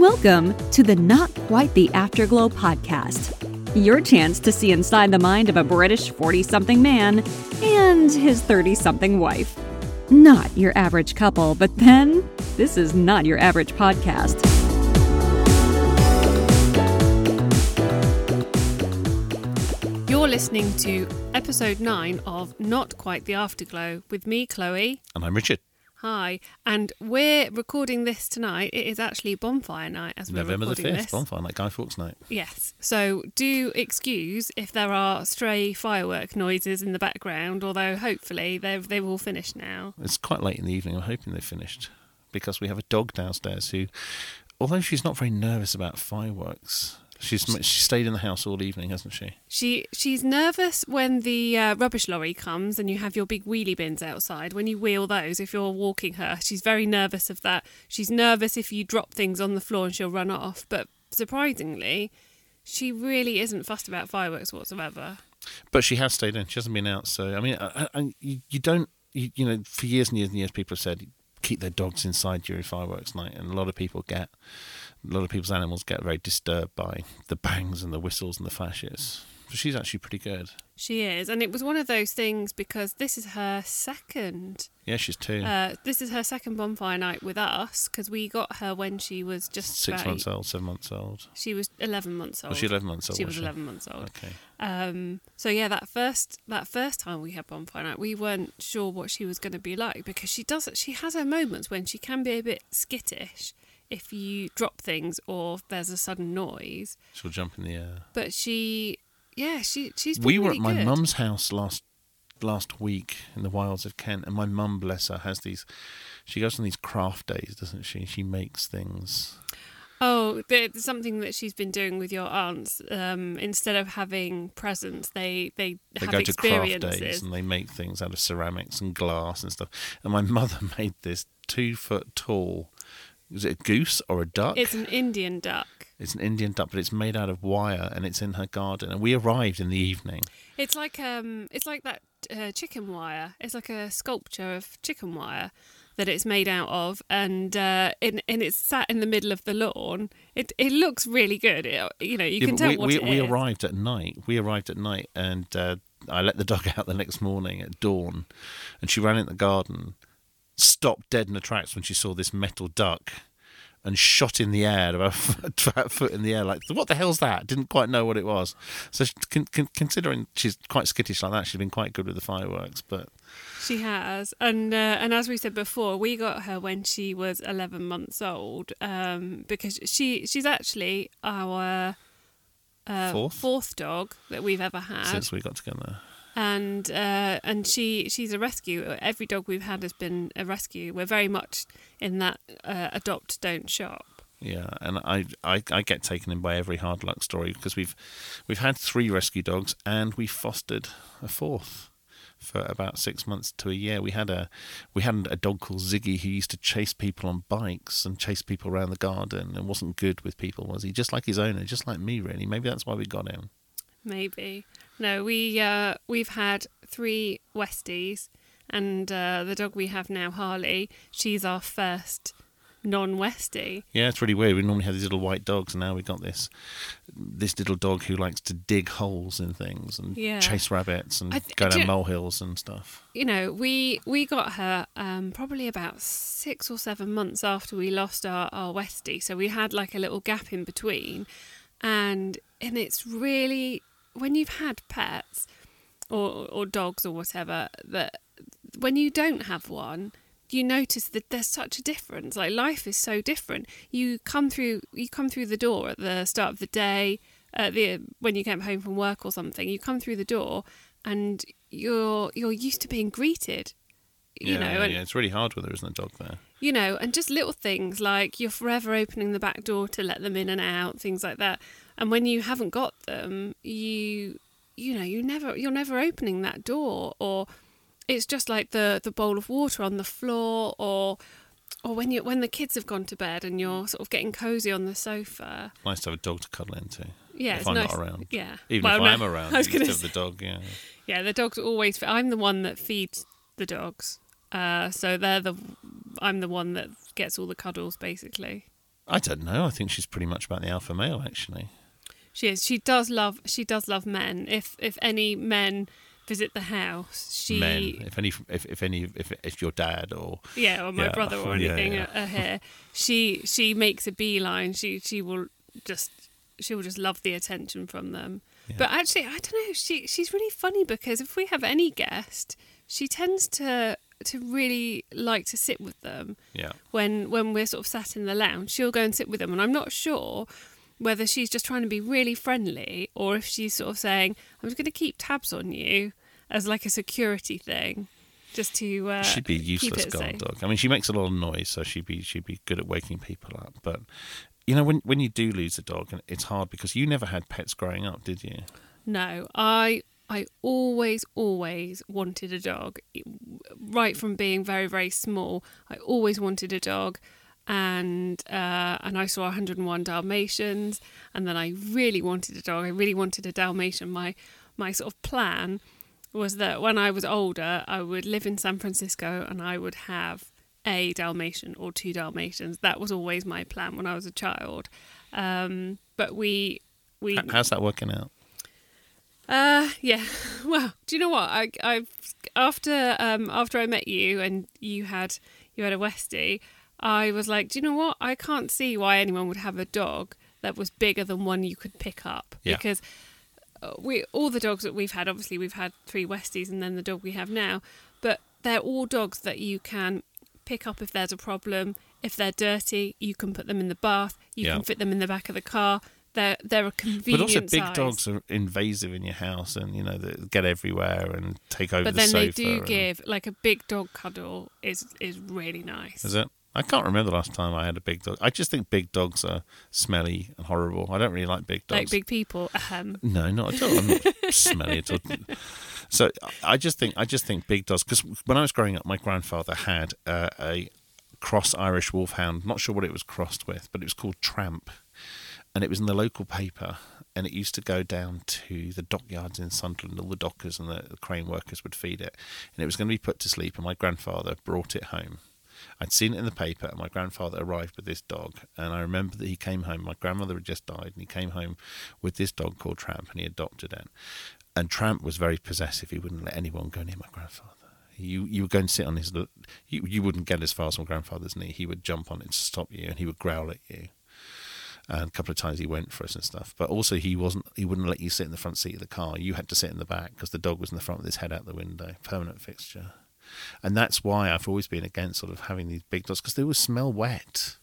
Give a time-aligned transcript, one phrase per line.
[0.00, 3.36] Welcome to the Not Quite the Afterglow podcast.
[3.76, 7.22] Your chance to see inside the mind of a British 40 something man
[7.62, 9.54] and his 30 something wife.
[10.10, 12.26] Not your average couple, but then,
[12.56, 14.40] this is not your average podcast.
[20.08, 25.02] You're listening to episode 9 of Not Quite the Afterglow with me, Chloe.
[25.14, 25.58] And I'm Richard.
[26.02, 26.40] Hi.
[26.64, 28.70] And we're recording this tonight.
[28.72, 31.10] It is actually bonfire night as we're November the recording 5th, this.
[31.10, 32.16] bonfire night, Guy Fawkes night.
[32.30, 32.72] Yes.
[32.80, 38.78] So do excuse if there are stray firework noises in the background, although hopefully they
[38.78, 39.92] they will finish now.
[40.00, 40.96] It's quite late in the evening.
[40.96, 41.90] I'm hoping they've finished
[42.32, 43.86] because we have a dog downstairs who,
[44.58, 48.90] although she's not very nervous about fireworks, she's she stayed in the house all evening,
[48.90, 49.34] hasn't she?
[49.48, 53.76] She she's nervous when the uh, rubbish lorry comes and you have your big wheelie
[53.76, 54.52] bins outside.
[54.52, 57.64] When you wheel those, if you're walking her, she's very nervous of that.
[57.86, 60.66] She's nervous if you drop things on the floor and she'll run off.
[60.68, 62.10] But surprisingly,
[62.64, 65.18] she really isn't fussed about fireworks whatsoever.
[65.70, 66.46] But she has stayed in.
[66.46, 67.06] She hasn't been out.
[67.06, 70.30] So I mean, I, I, you, you don't, you, you know, for years and years
[70.30, 71.06] and years, people have said
[71.42, 74.28] keep their dogs inside during fireworks night, and a lot of people get,
[75.08, 78.46] a lot of people's animals get very disturbed by the bangs and the whistles and
[78.46, 79.24] the flashes.
[79.48, 80.50] But she's actually pretty good.
[80.76, 84.68] She is, and it was one of those things because this is her second.
[84.84, 88.56] Yeah, she's two, Uh, this is her second bonfire night with us because we got
[88.56, 91.26] her when she was just six months old, seven months old.
[91.34, 92.50] She was eleven months old.
[92.50, 93.16] Was she eleven months old?
[93.16, 94.04] She was eleven months old.
[94.04, 94.32] Okay.
[94.60, 98.90] Um, so yeah, that first that first time we had bonfire night, we weren't sure
[98.90, 101.86] what she was going to be like because she does she has her moments when
[101.86, 103.52] she can be a bit skittish
[103.90, 106.96] if you drop things or there's a sudden noise.
[107.12, 107.98] She'll jump in the air.
[108.12, 108.98] But she,
[109.36, 110.86] yeah, she she's We were really at my good.
[110.86, 111.82] mum's house last
[112.42, 115.66] last week in the wilds of Kent, and my mum, bless her, has these.
[116.24, 118.04] She goes on these craft days, doesn't she?
[118.06, 119.38] She makes things.
[120.02, 122.80] Oh, there's something that she's been doing with your aunts.
[122.90, 127.42] Um, instead of having presents, they they, They have go to craft days and they
[127.42, 129.68] make things out of ceramics and glass and stuff.
[130.02, 132.70] And my mother made this two foot tall.
[133.32, 134.56] Is it a goose or a duck?
[134.56, 135.66] It's an Indian duck.
[135.98, 138.90] It's an Indian duck, but it's made out of wire and it's in her garden.
[138.90, 140.22] And we arrived in the evening.
[140.56, 142.02] It's like um, it's like that
[142.34, 143.34] uh, chicken wire.
[143.40, 145.50] It's like a sculpture of chicken wire
[145.96, 149.44] that it's made out of, and uh, and, and it's sat in the middle of
[149.44, 150.08] the lawn.
[150.34, 151.66] It it looks really good.
[151.66, 153.30] It, you know, you Yeah, can tell we, what we, it we is.
[153.30, 154.16] arrived at night.
[154.26, 155.76] We arrived at night, and uh,
[156.08, 158.24] I let the dog out the next morning at dawn,
[158.80, 159.94] and she ran in the garden,
[160.60, 163.12] stopped dead in the tracks when she saw this metal duck,
[163.82, 165.14] and shot in the air about
[165.76, 166.44] a foot in the air.
[166.44, 167.46] Like, what the hell's that?
[167.46, 168.54] Didn't quite know what it was.
[168.90, 172.20] So, con- con- considering she's quite skittish like that, she's been quite good with the
[172.20, 172.82] fireworks.
[172.82, 173.08] But
[173.62, 177.40] She has, and uh, and as we said before, we got her when she was
[177.40, 181.96] eleven months old, um, because she she's actually our
[182.86, 183.76] uh, Fourth?
[183.76, 185.06] dog that we've ever had.
[185.06, 186.00] since we got together,
[186.36, 188.96] and uh, and she she's a rescue.
[189.00, 190.92] Every dog we've had has been a rescue.
[190.92, 191.66] We're very much
[192.00, 194.22] in that uh, adopt, don't shop.
[194.40, 197.94] Yeah, and I, I I get taken in by every hard luck story because we've
[198.48, 200.88] we've had three rescue dogs and we fostered
[201.22, 201.90] a fourth
[202.38, 204.00] for about six months to a year.
[204.00, 204.48] We had a
[204.94, 208.40] we had a dog called Ziggy who used to chase people on bikes and chase
[208.40, 210.90] people around the garden and wasn't good with people, was he?
[210.90, 212.46] Just like his owner, just like me, really.
[212.46, 213.50] Maybe that's why we got him.
[214.04, 214.64] Maybe
[214.98, 215.22] no.
[215.24, 218.28] We uh, we've had three Westies,
[218.68, 220.88] and uh, the dog we have now, Harley.
[221.10, 222.32] She's our first
[222.82, 223.82] non-Westie.
[223.92, 224.56] Yeah, it's really weird.
[224.56, 226.48] We normally have these little white dogs, and now we've got this
[227.14, 230.40] this little dog who likes to dig holes in things and Yeah.
[230.40, 233.02] chase rabbits and th- go down molehills and stuff.
[233.14, 237.90] you know, we we got her um, probably about six or seven months after we
[237.90, 239.22] lost our, our Westie.
[239.22, 241.26] So we had like a little gap in between,
[241.82, 243.82] and and it's really
[244.14, 245.46] when you've had pets
[246.08, 248.20] or or dogs or whatever that
[248.78, 250.12] when you don't have one.
[250.52, 252.34] You notice that there's such a difference.
[252.34, 253.68] Like life is so different.
[253.92, 257.20] You come through, you come through the door at the start of the day,
[257.54, 259.68] uh, the when you come home from work or something.
[259.68, 260.64] You come through the door,
[261.04, 263.74] and you're you're used to being greeted
[264.40, 266.38] you yeah, know yeah, and yeah, it's really hard when there isn't a dog there.
[266.60, 270.20] You know and just little things like you're forever opening the back door to let
[270.20, 271.60] them in and out things like that
[271.98, 274.38] and when you haven't got them you
[274.76, 277.46] you know you never you're never opening that door or
[278.08, 281.16] it's just like the the bowl of water on the floor or
[281.84, 284.32] or when you when the kids have gone to bed and you're sort of getting
[284.32, 287.06] cozy on the sofa Nice to have a dog to cuddle into.
[287.34, 287.90] yeah if it's I'm nice.
[287.90, 288.26] not around.
[288.30, 290.42] yeah Even Well, if no, I am around, I was gonna just have the dog.
[290.42, 290.58] Yeah,
[291.06, 292.02] Yeah, the dogs always.
[292.02, 293.24] I'm the one that feeds
[293.56, 294.18] the dogs,
[294.52, 295.54] uh, so they're the.
[296.20, 298.66] I'm the one that gets all the cuddles, basically.
[299.06, 299.64] I don't know.
[299.64, 301.68] I think she's pretty much about the alpha male, actually.
[302.32, 302.64] She is.
[302.64, 303.40] She does love.
[303.44, 304.46] She does love men.
[304.48, 305.88] If if any men
[306.26, 310.40] visit the house, she Men, if any, if, if any, if if your dad or
[310.54, 312.06] yeah, or my Yeah, brother or yeah, anything yeah.
[312.14, 312.60] Are, are here,
[312.92, 314.72] she she makes a beeline.
[314.72, 315.46] She she will
[315.84, 316.10] just
[316.60, 318.42] she will just love the attention from them.
[318.68, 318.76] Yeah.
[318.78, 319.72] But actually, I don't know.
[319.72, 322.56] She she's really funny because if we have any guest,
[322.86, 327.80] she tends to to really like to sit with them yeah, when when we're sort
[327.80, 328.70] of sat in the lounge.
[328.70, 330.46] She'll go and sit with them, and I'm not sure
[330.98, 334.68] whether she's just trying to be really friendly or if she's sort of saying, "I'm
[334.68, 336.12] just going to keep tabs on you"
[336.50, 338.08] as like a security thing,
[338.52, 340.58] just to uh, she'd be a useless guard dog.
[340.62, 342.86] I mean, she makes a lot of noise, so she'd be she'd be good at
[342.86, 343.74] waking people up.
[343.82, 344.00] But
[344.66, 347.26] you know, when when you do lose a dog, and it's hard because you never
[347.26, 348.58] had pets growing up, did you?
[349.06, 353.00] No, I I always always wanted a dog,
[353.78, 355.64] right from being very very small.
[355.90, 357.18] I always wanted a dog,
[357.66, 361.00] and uh, and I saw 101 Dalmatians,
[361.34, 362.84] and then I really wanted a dog.
[362.84, 364.08] I really wanted a Dalmatian.
[364.10, 364.36] My
[364.76, 365.80] my sort of plan
[366.32, 369.96] was that when I was older, I would live in San Francisco and I would
[370.06, 370.44] have
[370.86, 372.78] a Dalmatian or two Dalmatians.
[372.78, 374.88] That was always my plan when I was a child.
[375.32, 376.80] Um, but we
[377.20, 378.30] we How's that working out?
[379.50, 380.24] Uh yeah.
[380.64, 381.48] Well, do you know what?
[381.50, 382.06] I I
[382.56, 385.38] after um after I met you and you had
[385.74, 386.60] you had a Westie,
[387.00, 388.16] I was like, do you know what?
[388.20, 391.74] I can't see why anyone would have a dog that was bigger than one you
[391.76, 392.76] could pick up Yeah.
[392.76, 393.00] because
[393.82, 396.96] uh, we all the dogs that we've had obviously we've had three Westies and then
[396.96, 397.80] the dog we have now,
[398.20, 400.22] but they're all dogs that you can
[400.66, 401.96] pick up if there's a problem.
[402.22, 404.36] If they're dirty, you can put them in the bath.
[404.54, 404.74] You Yeah.
[404.74, 406.02] can fit them in the back of the car.
[406.34, 407.96] They're they're a convenient But also, big size.
[407.96, 412.04] dogs are invasive in your house, and you know they get everywhere and take over
[412.04, 415.82] but the then they do and- give like a big dog cuddle is is really
[415.82, 416.24] nice.
[416.24, 416.48] Is it?
[416.72, 418.36] I can't remember the last time I had a big dog.
[418.40, 421.08] I just think big dogs are smelly and horrible.
[421.12, 421.98] I don't really like big dogs.
[421.98, 422.70] Like big people.
[422.72, 423.16] Ahem.
[423.24, 423.98] No, not at all.
[423.98, 425.18] I'm not smelly at all.
[426.10, 426.30] So
[426.62, 429.16] I just think I just think big dogs because when I was growing up, my
[429.16, 430.88] grandfather had uh, a
[431.40, 432.64] cross Irish wolfhound.
[432.64, 434.90] Not sure what it was crossed with, but it was called Tramp,
[435.74, 436.98] and it was in the local paper.
[437.36, 440.18] And it used to go down to the dockyards in Sunderland.
[440.18, 442.36] All the dockers and the, the crane workers would feed it,
[442.74, 443.76] and it was going to be put to sleep.
[443.76, 445.38] And my grandfather brought it home.
[446.00, 448.54] I'd seen it in the paper, and my grandfather arrived with this dog.
[448.76, 450.02] And I remember that he came home.
[450.02, 451.76] My grandmother had just died, and he came home
[452.20, 454.08] with this dog called Tramp, and he adopted it.
[454.74, 456.10] And Tramp was very possessive.
[456.10, 457.74] He wouldn't let anyone go near my grandfather.
[458.16, 459.32] You you would go and sit on his.
[459.88, 461.72] You you wouldn't get as far as my grandfather's knee.
[461.72, 464.08] He would jump on it to stop you, and he would growl at you.
[465.12, 466.72] And a couple of times he went for us and stuff.
[466.78, 467.66] But also he wasn't.
[467.74, 469.36] He wouldn't let you sit in the front seat of the car.
[469.38, 471.26] You had to sit in the back because the dog was in the front with
[471.26, 472.14] his head out the window.
[472.22, 473.12] Permanent fixture.
[473.82, 476.62] And that's why I've always been against sort of having these big dogs because they
[476.62, 477.76] always smell wet.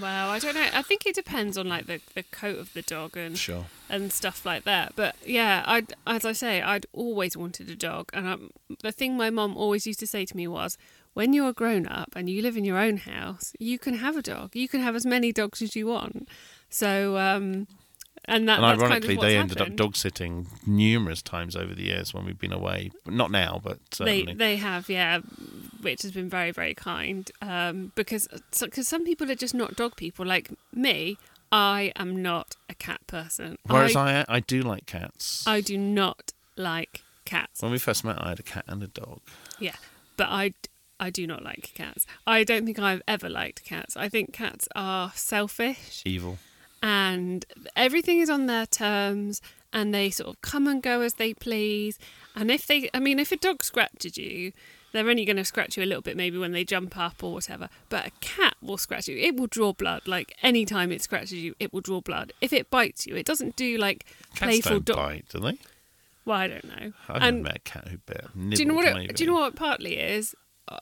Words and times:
Well, 0.00 0.28
I 0.30 0.40
don't 0.40 0.56
know. 0.56 0.66
I 0.74 0.82
think 0.82 1.06
it 1.06 1.14
depends 1.14 1.56
on 1.56 1.68
like 1.68 1.86
the, 1.86 2.00
the 2.14 2.24
coat 2.24 2.58
of 2.58 2.72
the 2.72 2.82
dog 2.82 3.16
and 3.16 3.38
Sure. 3.38 3.66
and 3.88 4.12
stuff 4.12 4.44
like 4.44 4.64
that. 4.64 4.94
But 4.96 5.14
yeah, 5.24 5.62
I 5.66 5.84
as 6.04 6.24
I 6.24 6.32
say, 6.32 6.60
I'd 6.60 6.86
always 6.92 7.36
wanted 7.36 7.70
a 7.70 7.76
dog, 7.76 8.10
and 8.12 8.26
um, 8.26 8.50
the 8.82 8.90
thing 8.90 9.16
my 9.16 9.30
mom 9.30 9.56
always 9.56 9.86
used 9.86 10.00
to 10.00 10.06
say 10.08 10.24
to 10.24 10.36
me 10.36 10.48
was, 10.48 10.76
when 11.14 11.32
you're 11.32 11.48
a 11.48 11.52
grown 11.52 11.86
up 11.86 12.10
and 12.14 12.28
you 12.28 12.42
live 12.42 12.56
in 12.56 12.64
your 12.64 12.78
own 12.78 12.98
house, 12.98 13.52
you 13.58 13.78
can 13.78 13.94
have 13.94 14.16
a 14.16 14.22
dog. 14.22 14.54
You 14.54 14.68
can 14.68 14.80
have 14.80 14.94
as 14.94 15.06
many 15.06 15.32
dogs 15.32 15.62
as 15.62 15.74
you 15.74 15.86
want. 15.86 16.28
So, 16.68 17.16
um, 17.16 17.66
and 18.26 18.48
that 18.48 18.58
and 18.58 18.64
that's 18.64 18.82
ironically, 18.82 19.16
kind 19.16 19.18
of 19.18 19.22
they 19.22 19.36
ended 19.36 19.60
up 19.60 19.76
dog 19.76 19.96
sitting 19.96 20.46
numerous 20.66 21.22
times 21.22 21.54
over 21.56 21.74
the 21.74 21.82
years 21.82 22.12
when 22.14 22.24
we've 22.24 22.38
been 22.38 22.52
away. 22.52 22.90
Not 23.06 23.30
now, 23.30 23.60
but 23.62 23.78
They 23.98 24.22
they 24.24 24.56
have, 24.56 24.88
yeah, 24.88 25.20
which 25.82 26.02
has 26.02 26.12
been 26.12 26.28
very 26.28 26.50
very 26.50 26.74
kind. 26.74 27.30
Um, 27.42 27.92
because 27.94 28.26
because 28.60 28.88
some 28.88 29.04
people 29.04 29.30
are 29.30 29.34
just 29.34 29.54
not 29.54 29.76
dog 29.76 29.96
people. 29.96 30.24
Like 30.24 30.50
me, 30.72 31.18
I 31.52 31.92
am 31.96 32.22
not 32.22 32.56
a 32.68 32.74
cat 32.74 33.06
person. 33.06 33.58
Whereas 33.66 33.94
I, 33.94 34.20
I, 34.20 34.24
I 34.28 34.40
do 34.40 34.62
like 34.62 34.86
cats. 34.86 35.44
I 35.46 35.60
do 35.60 35.76
not 35.76 36.32
like 36.56 37.02
cats. 37.24 37.62
when 37.62 37.72
we 37.72 37.78
first 37.78 38.04
met, 38.04 38.16
I 38.20 38.30
had 38.30 38.40
a 38.40 38.44
cat 38.44 38.64
and 38.66 38.82
a 38.82 38.88
dog. 38.88 39.20
Yeah, 39.58 39.76
but 40.16 40.28
I 40.30 40.54
I 41.04 41.10
do 41.10 41.26
not 41.26 41.42
like 41.44 41.72
cats. 41.74 42.06
I 42.26 42.44
don't 42.44 42.64
think 42.64 42.78
I've 42.78 43.02
ever 43.06 43.28
liked 43.28 43.64
cats. 43.64 43.96
I 43.96 44.08
think 44.08 44.32
cats 44.32 44.66
are 44.74 45.12
selfish 45.14 46.02
Evil. 46.06 46.38
and 46.82 47.44
everything 47.76 48.18
is 48.20 48.30
on 48.30 48.46
their 48.46 48.66
terms 48.66 49.40
and 49.72 49.92
they 49.92 50.08
sort 50.10 50.30
of 50.30 50.40
come 50.40 50.66
and 50.66 50.82
go 50.82 51.00
as 51.02 51.14
they 51.14 51.34
please. 51.34 51.98
And 52.34 52.50
if 52.50 52.66
they, 52.66 52.88
I 52.94 53.00
mean, 53.00 53.18
if 53.18 53.32
a 53.32 53.36
dog 53.36 53.62
scratches 53.64 54.16
you, 54.16 54.52
they're 54.92 55.08
only 55.10 55.24
going 55.24 55.36
to 55.36 55.44
scratch 55.44 55.76
you 55.76 55.82
a 55.82 55.90
little 55.90 56.02
bit 56.02 56.16
maybe 56.16 56.38
when 56.38 56.52
they 56.52 56.64
jump 56.64 56.96
up 56.96 57.22
or 57.24 57.32
whatever. 57.34 57.68
But 57.88 58.06
a 58.06 58.10
cat 58.20 58.54
will 58.62 58.78
scratch 58.78 59.08
you. 59.08 59.18
It 59.18 59.36
will 59.36 59.48
draw 59.48 59.72
blood. 59.72 60.02
Like 60.06 60.36
any 60.42 60.64
time 60.64 60.92
it 60.92 61.02
scratches 61.02 61.32
you, 61.34 61.54
it 61.58 61.72
will 61.72 61.80
draw 61.80 62.00
blood. 62.00 62.32
If 62.40 62.52
it 62.52 62.70
bites 62.70 63.06
you, 63.06 63.16
it 63.16 63.26
doesn't 63.26 63.56
do 63.56 63.76
like 63.76 64.06
Cats 64.36 64.38
playful 64.40 64.80
don't 64.80 64.84
dog. 64.84 64.96
bite, 64.96 65.28
do 65.28 65.40
they? 65.40 65.58
Well, 66.24 66.38
I 66.38 66.48
don't 66.48 66.64
know. 66.64 66.92
I've 67.08 67.22
and 67.22 67.36
never 67.38 67.48
met 67.48 67.56
a 67.56 67.58
cat 67.60 67.88
who 67.88 67.98
bit. 68.06 68.26
do 68.50 68.62
you 68.62 68.64
know 68.64 68.74
what? 68.74 68.84
Nibbled, 68.86 69.10
It, 69.10 69.16
do 69.16 69.24
you 69.24 69.30
know 69.30 69.36
what? 69.36 69.56
Partly 69.56 69.98
is 69.98 70.34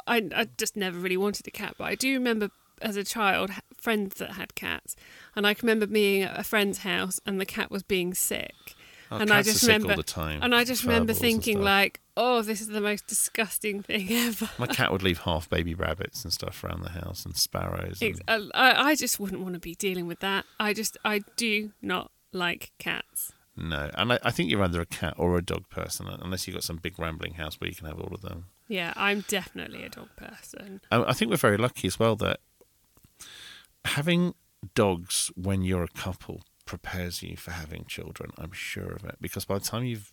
I 0.07 0.29
I 0.35 0.49
just 0.59 0.77
never 0.77 0.99
really 0.99 1.17
wanted 1.17 1.47
a 1.47 1.51
cat, 1.51 1.75
but 1.79 1.85
I 1.85 1.95
do 1.95 2.13
remember 2.15 2.51
as 2.81 2.97
a 2.97 3.05
child 3.05 3.51
friends 3.77 4.17
that 4.17 4.33
had 4.33 4.55
cats, 4.55 4.97
and 5.37 5.47
I 5.47 5.55
can 5.55 5.67
remember 5.69 5.87
being 5.87 6.23
at 6.23 6.39
a 6.39 6.43
friend's 6.45 6.79
house 6.79 7.21
and 7.27 7.41
the 7.41 7.47
cat 7.47 7.71
was 7.71 7.83
being 7.83 8.15
sick, 8.15 8.55
Oh, 9.11 9.19
and 9.19 9.31
I 9.33 9.43
just 9.43 9.63
remember 9.63 9.95
the 9.97 10.03
time. 10.03 10.41
and 10.43 10.55
I 10.55 10.65
just 10.65 10.83
remember 10.85 11.13
thinking 11.13 11.61
like, 11.61 12.01
oh, 12.17 12.43
this 12.43 12.61
is 12.61 12.69
the 12.69 12.81
most 12.81 13.07
disgusting 13.07 13.83
thing 13.83 14.07
ever. 14.11 14.49
My 14.59 14.67
cat 14.67 14.91
would 14.93 15.03
leave 15.03 15.19
half 15.21 15.49
baby 15.51 15.75
rabbits 15.75 16.25
and 16.25 16.33
stuff 16.33 16.63
around 16.65 16.83
the 16.83 16.91
house 16.91 17.25
and 17.25 17.37
sparrows. 17.37 18.01
And, 18.01 18.21
uh, 18.29 18.41
I, 18.55 18.91
I 18.91 18.95
just 18.95 19.21
wouldn't 19.21 19.43
want 19.43 19.55
to 19.55 19.61
be 19.61 19.75
dealing 19.75 20.07
with 20.07 20.21
that. 20.21 20.45
I 20.59 20.73
just 20.73 20.97
I 21.05 21.21
do 21.37 21.73
not 21.83 22.11
like 22.33 22.73
cats. 22.79 23.33
no, 23.57 23.91
and 23.95 24.15
I, 24.15 24.19
I 24.23 24.31
think 24.31 24.51
you're 24.51 24.63
either 24.63 24.81
a 24.81 24.87
cat 24.87 25.15
or 25.19 25.37
a 25.37 25.43
dog 25.43 25.69
person, 25.69 26.07
unless 26.09 26.47
you've 26.47 26.55
got 26.55 26.65
some 26.65 26.77
big 26.79 26.99
rambling 26.99 27.35
house 27.35 27.61
where 27.61 27.69
you 27.69 27.77
can 27.77 27.87
have 27.87 28.01
all 28.01 28.15
of 28.15 28.23
them. 28.23 28.47
Yeah, 28.73 28.93
I'm 28.97 29.25
definitely 29.29 29.83
a 29.83 29.91
dog 29.91 30.09
person. 30.17 30.81
I, 30.91 31.03
I 31.11 31.13
think 31.13 31.31
we're 31.31 31.37
very 31.37 31.59
lucky 31.59 31.87
as 31.87 31.99
well 31.99 32.17
that 32.17 32.41
having 33.85 34.35
dogs 34.75 35.31
when 35.37 35.63
you're 35.63 35.83
a 35.83 35.89
couple 35.89 36.43
prepares 36.65 37.23
you 37.23 37.37
for 37.37 37.51
having 37.51 37.85
children. 37.85 38.31
I'm 38.39 38.53
sure 38.53 38.93
of 38.93 39.05
it 39.05 39.17
because 39.21 39.45
by 39.45 39.59
the 39.59 39.65
time 39.65 39.85
you've 39.85 40.13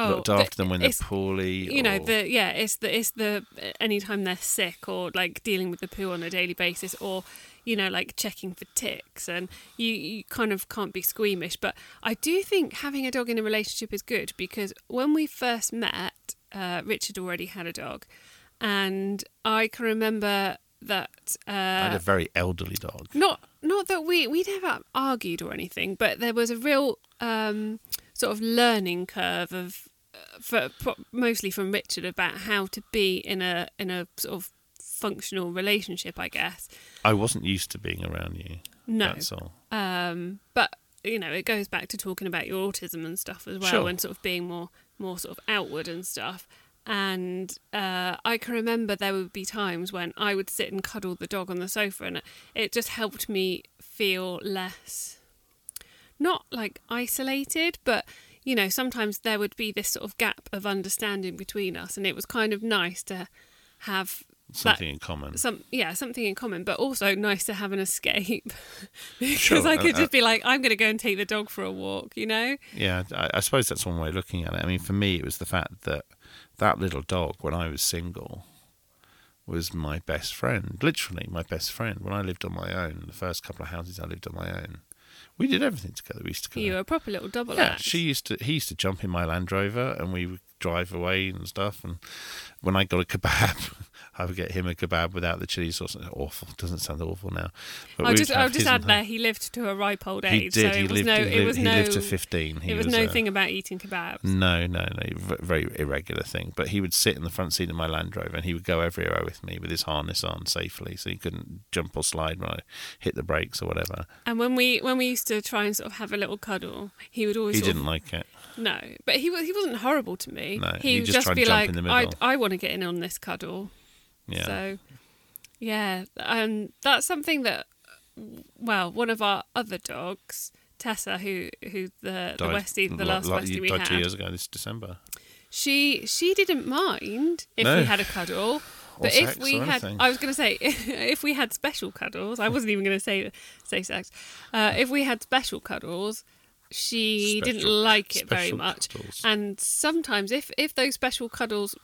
Oh, 0.00 0.10
looked 0.10 0.28
after 0.28 0.54
them 0.56 0.68
when 0.68 0.78
they're 0.80 0.92
poorly. 1.00 1.74
you 1.74 1.82
know 1.82 1.98
the 1.98 2.30
yeah 2.30 2.50
it's 2.50 2.76
the 2.76 2.96
it's 2.96 3.10
the 3.10 3.44
anytime 3.80 4.22
they're 4.22 4.36
sick 4.36 4.88
or 4.88 5.10
like 5.12 5.42
dealing 5.42 5.72
with 5.72 5.80
the 5.80 5.88
poo 5.88 6.12
on 6.12 6.22
a 6.22 6.30
daily 6.30 6.54
basis 6.54 6.94
or 7.00 7.24
you 7.64 7.74
know 7.74 7.88
like 7.88 8.14
checking 8.14 8.54
for 8.54 8.64
ticks 8.76 9.28
and 9.28 9.48
you 9.76 9.92
you 9.92 10.22
kind 10.30 10.52
of 10.52 10.68
can't 10.68 10.92
be 10.92 11.02
squeamish 11.02 11.56
but 11.56 11.74
i 12.04 12.14
do 12.14 12.42
think 12.44 12.74
having 12.74 13.08
a 13.08 13.10
dog 13.10 13.28
in 13.28 13.38
a 13.40 13.42
relationship 13.42 13.92
is 13.92 14.00
good 14.00 14.32
because 14.36 14.72
when 14.86 15.14
we 15.14 15.26
first 15.26 15.72
met 15.72 16.36
uh, 16.52 16.82
richard 16.84 17.18
already 17.18 17.46
had 17.46 17.66
a 17.66 17.72
dog 17.72 18.04
and 18.60 19.24
i 19.44 19.68
can 19.68 19.84
remember 19.84 20.56
that 20.80 21.36
uh, 21.48 21.50
I 21.50 21.80
had 21.88 21.94
a 21.94 21.98
very 21.98 22.28
elderly 22.36 22.76
dog. 22.76 23.08
not 23.12 23.40
not 23.62 23.88
that 23.88 24.04
we 24.04 24.28
we 24.28 24.44
never 24.46 24.78
argued 24.94 25.42
or 25.42 25.52
anything, 25.52 25.96
but 25.96 26.20
there 26.20 26.32
was 26.32 26.50
a 26.52 26.56
real 26.56 26.98
um, 27.18 27.80
sort 28.14 28.30
of 28.30 28.40
learning 28.40 29.06
curve 29.06 29.52
of 29.52 29.88
uh, 30.14 30.18
for, 30.40 30.68
for 30.78 30.94
mostly 31.10 31.50
from 31.50 31.72
Richard 31.72 32.04
about 32.04 32.34
how 32.42 32.66
to 32.66 32.80
be 32.92 33.16
in 33.16 33.42
a 33.42 33.66
in 33.76 33.90
a 33.90 34.06
sort 34.16 34.34
of 34.36 34.52
functional 34.80 35.50
relationship, 35.50 36.16
I 36.16 36.28
guess. 36.28 36.68
I 37.04 37.12
wasn't 37.12 37.44
used 37.44 37.72
to 37.72 37.78
being 37.78 38.04
around 38.04 38.36
you. 38.36 38.58
No, 38.86 39.14
That's 39.14 39.32
all. 39.32 39.52
um, 39.72 40.38
but 40.54 40.76
you 41.02 41.18
know, 41.18 41.32
it 41.32 41.44
goes 41.44 41.66
back 41.66 41.88
to 41.88 41.96
talking 41.96 42.28
about 42.28 42.46
your 42.46 42.70
autism 42.70 43.04
and 43.04 43.18
stuff 43.18 43.48
as 43.48 43.58
well, 43.58 43.70
Sure. 43.70 43.88
and 43.88 44.00
sort 44.00 44.12
of 44.16 44.22
being 44.22 44.46
more 44.46 44.70
more 44.98 45.18
sort 45.18 45.36
of 45.36 45.44
outward 45.48 45.88
and 45.88 46.06
stuff. 46.06 46.46
And 46.86 47.54
uh, 47.72 48.16
I 48.24 48.38
can 48.38 48.54
remember 48.54 48.96
there 48.96 49.12
would 49.12 49.32
be 49.32 49.44
times 49.44 49.92
when 49.92 50.14
I 50.16 50.34
would 50.34 50.48
sit 50.48 50.72
and 50.72 50.82
cuddle 50.82 51.14
the 51.14 51.26
dog 51.26 51.50
on 51.50 51.58
the 51.58 51.68
sofa, 51.68 52.04
and 52.04 52.22
it 52.54 52.72
just 52.72 52.88
helped 52.88 53.28
me 53.28 53.64
feel 53.80 54.40
less, 54.42 55.18
not 56.18 56.46
like 56.50 56.80
isolated, 56.88 57.78
but 57.84 58.06
you 58.42 58.54
know, 58.54 58.70
sometimes 58.70 59.18
there 59.18 59.38
would 59.38 59.54
be 59.56 59.70
this 59.70 59.88
sort 59.88 60.04
of 60.04 60.16
gap 60.16 60.48
of 60.50 60.64
understanding 60.64 61.36
between 61.36 61.76
us, 61.76 61.98
and 61.98 62.06
it 62.06 62.14
was 62.14 62.24
kind 62.24 62.54
of 62.54 62.62
nice 62.62 63.02
to 63.02 63.28
have 63.80 64.22
Something 64.52 64.88
in 64.88 64.98
common. 64.98 65.36
some 65.36 65.62
yeah 65.70 65.92
something 65.92 66.24
in 66.24 66.34
common 66.34 66.64
but 66.64 66.78
also 66.78 67.14
nice 67.14 67.44
to 67.44 67.54
have 67.54 67.72
an 67.72 67.78
escape 67.78 68.50
because 69.18 69.38
Sure, 69.38 69.68
i 69.68 69.76
could 69.76 69.94
uh, 69.94 69.98
just 69.98 70.10
be 70.10 70.22
like 70.22 70.40
i'm 70.44 70.62
going 70.62 70.70
to 70.70 70.76
go 70.76 70.86
and 70.86 70.98
take 70.98 71.18
the 71.18 71.26
dog 71.26 71.50
for 71.50 71.62
a 71.64 71.70
walk 71.70 72.16
you 72.16 72.26
know 72.26 72.56
Yeah, 72.74 73.02
I, 73.14 73.28
I 73.34 73.40
suppose 73.40 73.68
that's 73.68 73.84
one 73.84 73.98
way 73.98 74.08
of 74.08 74.14
looking 74.14 74.44
at 74.44 74.54
it. 74.54 74.62
I 74.64 74.66
mean, 74.66 74.78
for 74.78 74.94
me, 74.94 75.16
it 75.16 75.24
was 75.24 75.36
the 75.38 75.44
fact 75.46 75.82
that 75.82 76.04
that 76.56 76.78
little 76.78 77.02
dog, 77.02 77.34
when 77.40 77.52
I 77.54 77.68
was 77.68 77.82
single, 77.82 78.46
was 79.46 79.72
my 79.74 80.00
best 80.00 80.34
friend. 80.34 80.78
Literally, 80.82 81.26
my 81.30 81.42
best 81.42 81.70
friend. 81.72 81.98
When 82.00 82.12
I 82.12 82.20
lived 82.22 82.44
on 82.44 82.54
my 82.54 82.72
own, 82.72 83.04
the 83.06 83.12
first 83.12 83.42
couple 83.42 83.62
of 83.64 83.70
houses 83.70 83.98
I 84.00 84.06
lived 84.06 84.26
on 84.26 84.34
my 84.34 84.50
own, 84.50 84.78
we 85.38 85.46
did 85.46 85.62
everything 85.62 85.92
together. 85.92 86.20
We 86.24 86.30
used 86.30 86.44
to 86.44 86.50
go. 86.50 86.60
you 86.60 86.72
were 86.72 86.78
a 86.80 86.84
proper 86.84 87.10
little 87.10 87.28
double 87.28 87.54
yeah, 87.54 87.72
act 87.72 87.82
she 87.82 87.98
used 87.98 88.26
to. 88.26 88.36
He 88.40 88.54
used 88.54 88.68
to 88.68 88.74
jump 88.74 89.04
in 89.04 89.10
my 89.10 89.24
Land 89.24 89.50
Rover, 89.52 89.96
and 89.98 90.12
we 90.12 90.26
would 90.26 90.40
drive 90.58 90.92
away 90.92 91.28
and 91.28 91.46
stuff. 91.48 91.84
And 91.84 91.98
when 92.60 92.76
I 92.76 92.84
got 92.84 93.00
a 93.00 93.04
kebab, 93.04 93.74
I 94.18 94.24
would 94.24 94.36
get 94.36 94.50
him 94.52 94.66
a 94.66 94.74
kebab 94.74 95.12
without 95.14 95.38
the 95.38 95.46
chili 95.46 95.70
sauce. 95.70 95.96
Awful. 96.12 96.48
Doesn't 96.56 96.78
sound 96.80 97.00
awful 97.00 97.30
now. 97.30 97.50
But 97.96 98.06
I'll 98.06 98.14
just, 98.14 98.30
would 98.30 98.38
I'll 98.38 98.48
just 98.50 98.66
add 98.66 98.82
there 98.84 99.04
he 99.04 99.18
lived 99.18 99.52
to 99.54 99.68
a 99.68 99.74
ripe 99.74 100.06
old 100.06 100.24
He 100.24 100.46
age 100.46 100.54
did. 100.54 100.72
so 100.72 100.78
he 100.78 100.84
it 100.84 100.90
was 100.90 100.92
lived. 100.92 101.06
no 101.06 101.14
he 101.14 101.20
it 101.22 101.34
lived, 101.36 101.46
was 101.46 101.56
he 101.56 101.62
no 101.62 101.70
lived 101.72 101.92
to 101.92 102.00
fifteen. 102.00 102.60
He 102.60 102.72
it 102.72 102.76
was, 102.76 102.86
was 102.86 102.94
no 102.94 103.04
a- 103.04 103.08
thing 103.08 103.28
about 103.28 103.50
eating 103.50 103.78
kebabs 103.78 104.24
No, 104.24 104.66
no, 104.66 104.80
no. 104.80 105.36
Very 105.40 105.68
irregular 105.76 106.22
thing. 106.24 106.52
But 106.56 106.68
he 106.68 106.80
would 106.80 106.92
sit 106.92 107.16
in 107.16 107.22
the 107.24 107.30
front 107.30 107.52
seat 107.52 107.70
of 107.70 107.76
my 107.76 107.86
Land 107.86 108.16
Rover 108.16 108.36
and 108.36 108.44
he 108.44 108.52
would 108.54 108.64
go 108.64 108.80
everywhere 108.80 109.22
with 109.24 109.44
me 109.44 109.58
with 109.60 109.70
his 109.70 109.82
harness 109.82 110.24
on 110.24 110.46
safely, 110.46 110.96
so 110.96 111.10
he 111.10 111.16
couldn't 111.16 111.60
jump 111.70 111.96
or 111.96 112.02
slide 112.02 112.40
when 112.40 112.50
I 112.50 112.58
hit 112.98 113.14
the 113.14 113.22
brakes 113.22 113.62
or 113.62 113.66
whatever. 113.68 114.04
and 114.26 114.38
when 114.38 114.54
we 114.56 114.78
when 114.80 114.98
we 114.98 115.06
used 115.06 115.26
to 115.28 115.40
try 115.40 115.64
and 115.64 115.76
sort 115.76 115.86
of 115.86 115.92
have 115.98 116.12
a 116.12 116.16
little 116.16 116.38
cuddle 116.38 116.90
he 117.10 117.26
would 117.26 117.36
always 117.36 117.56
He 117.56 117.62
didn't 117.62 117.84
like 117.84 118.12
it. 118.12 118.26
no 118.56 118.78
but 119.04 119.16
he 119.16 119.30
he 119.44 119.52
wasn't 119.52 119.76
horrible 119.76 120.16
to 120.16 120.32
me 120.34 120.58
No, 120.58 120.72
he 120.80 120.94
he'd 120.94 121.04
just 121.06 121.26
just, 121.26 121.34
be 121.36 121.44
like 121.44 121.70
I. 121.86 122.06
I 122.20 122.36
want 122.36 122.50
to 122.52 122.56
get 122.56 122.70
in 122.72 122.82
on 122.82 123.00
this 123.00 123.18
cuddle 123.18 123.70
Yeah. 124.28 124.44
So, 124.46 124.78
yeah, 125.58 126.04
um, 126.20 126.72
that's 126.82 127.06
something 127.06 127.42
that, 127.42 127.66
well, 128.58 128.92
one 128.92 129.10
of 129.10 129.20
our 129.22 129.44
other 129.56 129.78
dogs, 129.78 130.52
Tessa, 130.78 131.18
who 131.18 131.48
who 131.72 131.88
the 132.02 132.34
the 132.38 132.44
Westie, 132.46 132.96
the 132.96 133.04
last 133.04 133.26
like 133.26 133.44
Westie 133.44 133.60
we 133.60 133.68
died 133.68 133.80
had, 133.80 133.88
two 133.88 133.96
years 133.98 134.14
ago 134.14 134.30
this 134.30 134.46
December. 134.46 134.98
she 135.50 136.06
she 136.06 136.34
didn't 136.34 136.66
mind 136.66 137.46
if 137.56 137.64
No. 137.64 137.78
we 137.78 137.84
had 137.84 138.00
a 138.00 138.04
cuddle. 138.04 138.62
But 139.00 139.14
if 139.14 139.38
we 139.38 139.58
had, 139.58 139.84
anything. 139.84 139.96
I 140.00 140.08
was 140.08 140.18
going 140.18 140.30
to 140.30 140.34
say, 140.34 140.58
if 140.60 141.22
we 141.22 141.34
had 141.34 141.52
special 141.52 141.92
cuddles, 141.92 142.40
I 142.40 142.48
wasn't 142.48 142.70
even 142.72 142.84
going 142.84 142.96
to 142.96 143.00
say 143.00 143.30
say 143.64 143.82
sex. 143.84 144.10
Uh, 144.52 144.74
if 144.76 144.90
we 144.90 145.04
had 145.04 145.22
special 145.22 145.60
cuddles, 145.60 146.24
she 146.72 147.40
didn't 147.44 147.62
like 147.64 148.16
it 148.16 148.28
very 148.28 148.50
much. 148.50 148.88
cuddles. 148.88 149.20
And 149.24 149.60
sometimes, 149.60 150.32
if 150.32 150.50
if 150.58 150.74
those 150.74 150.94
special 150.94 151.28
cuddles 151.28 151.76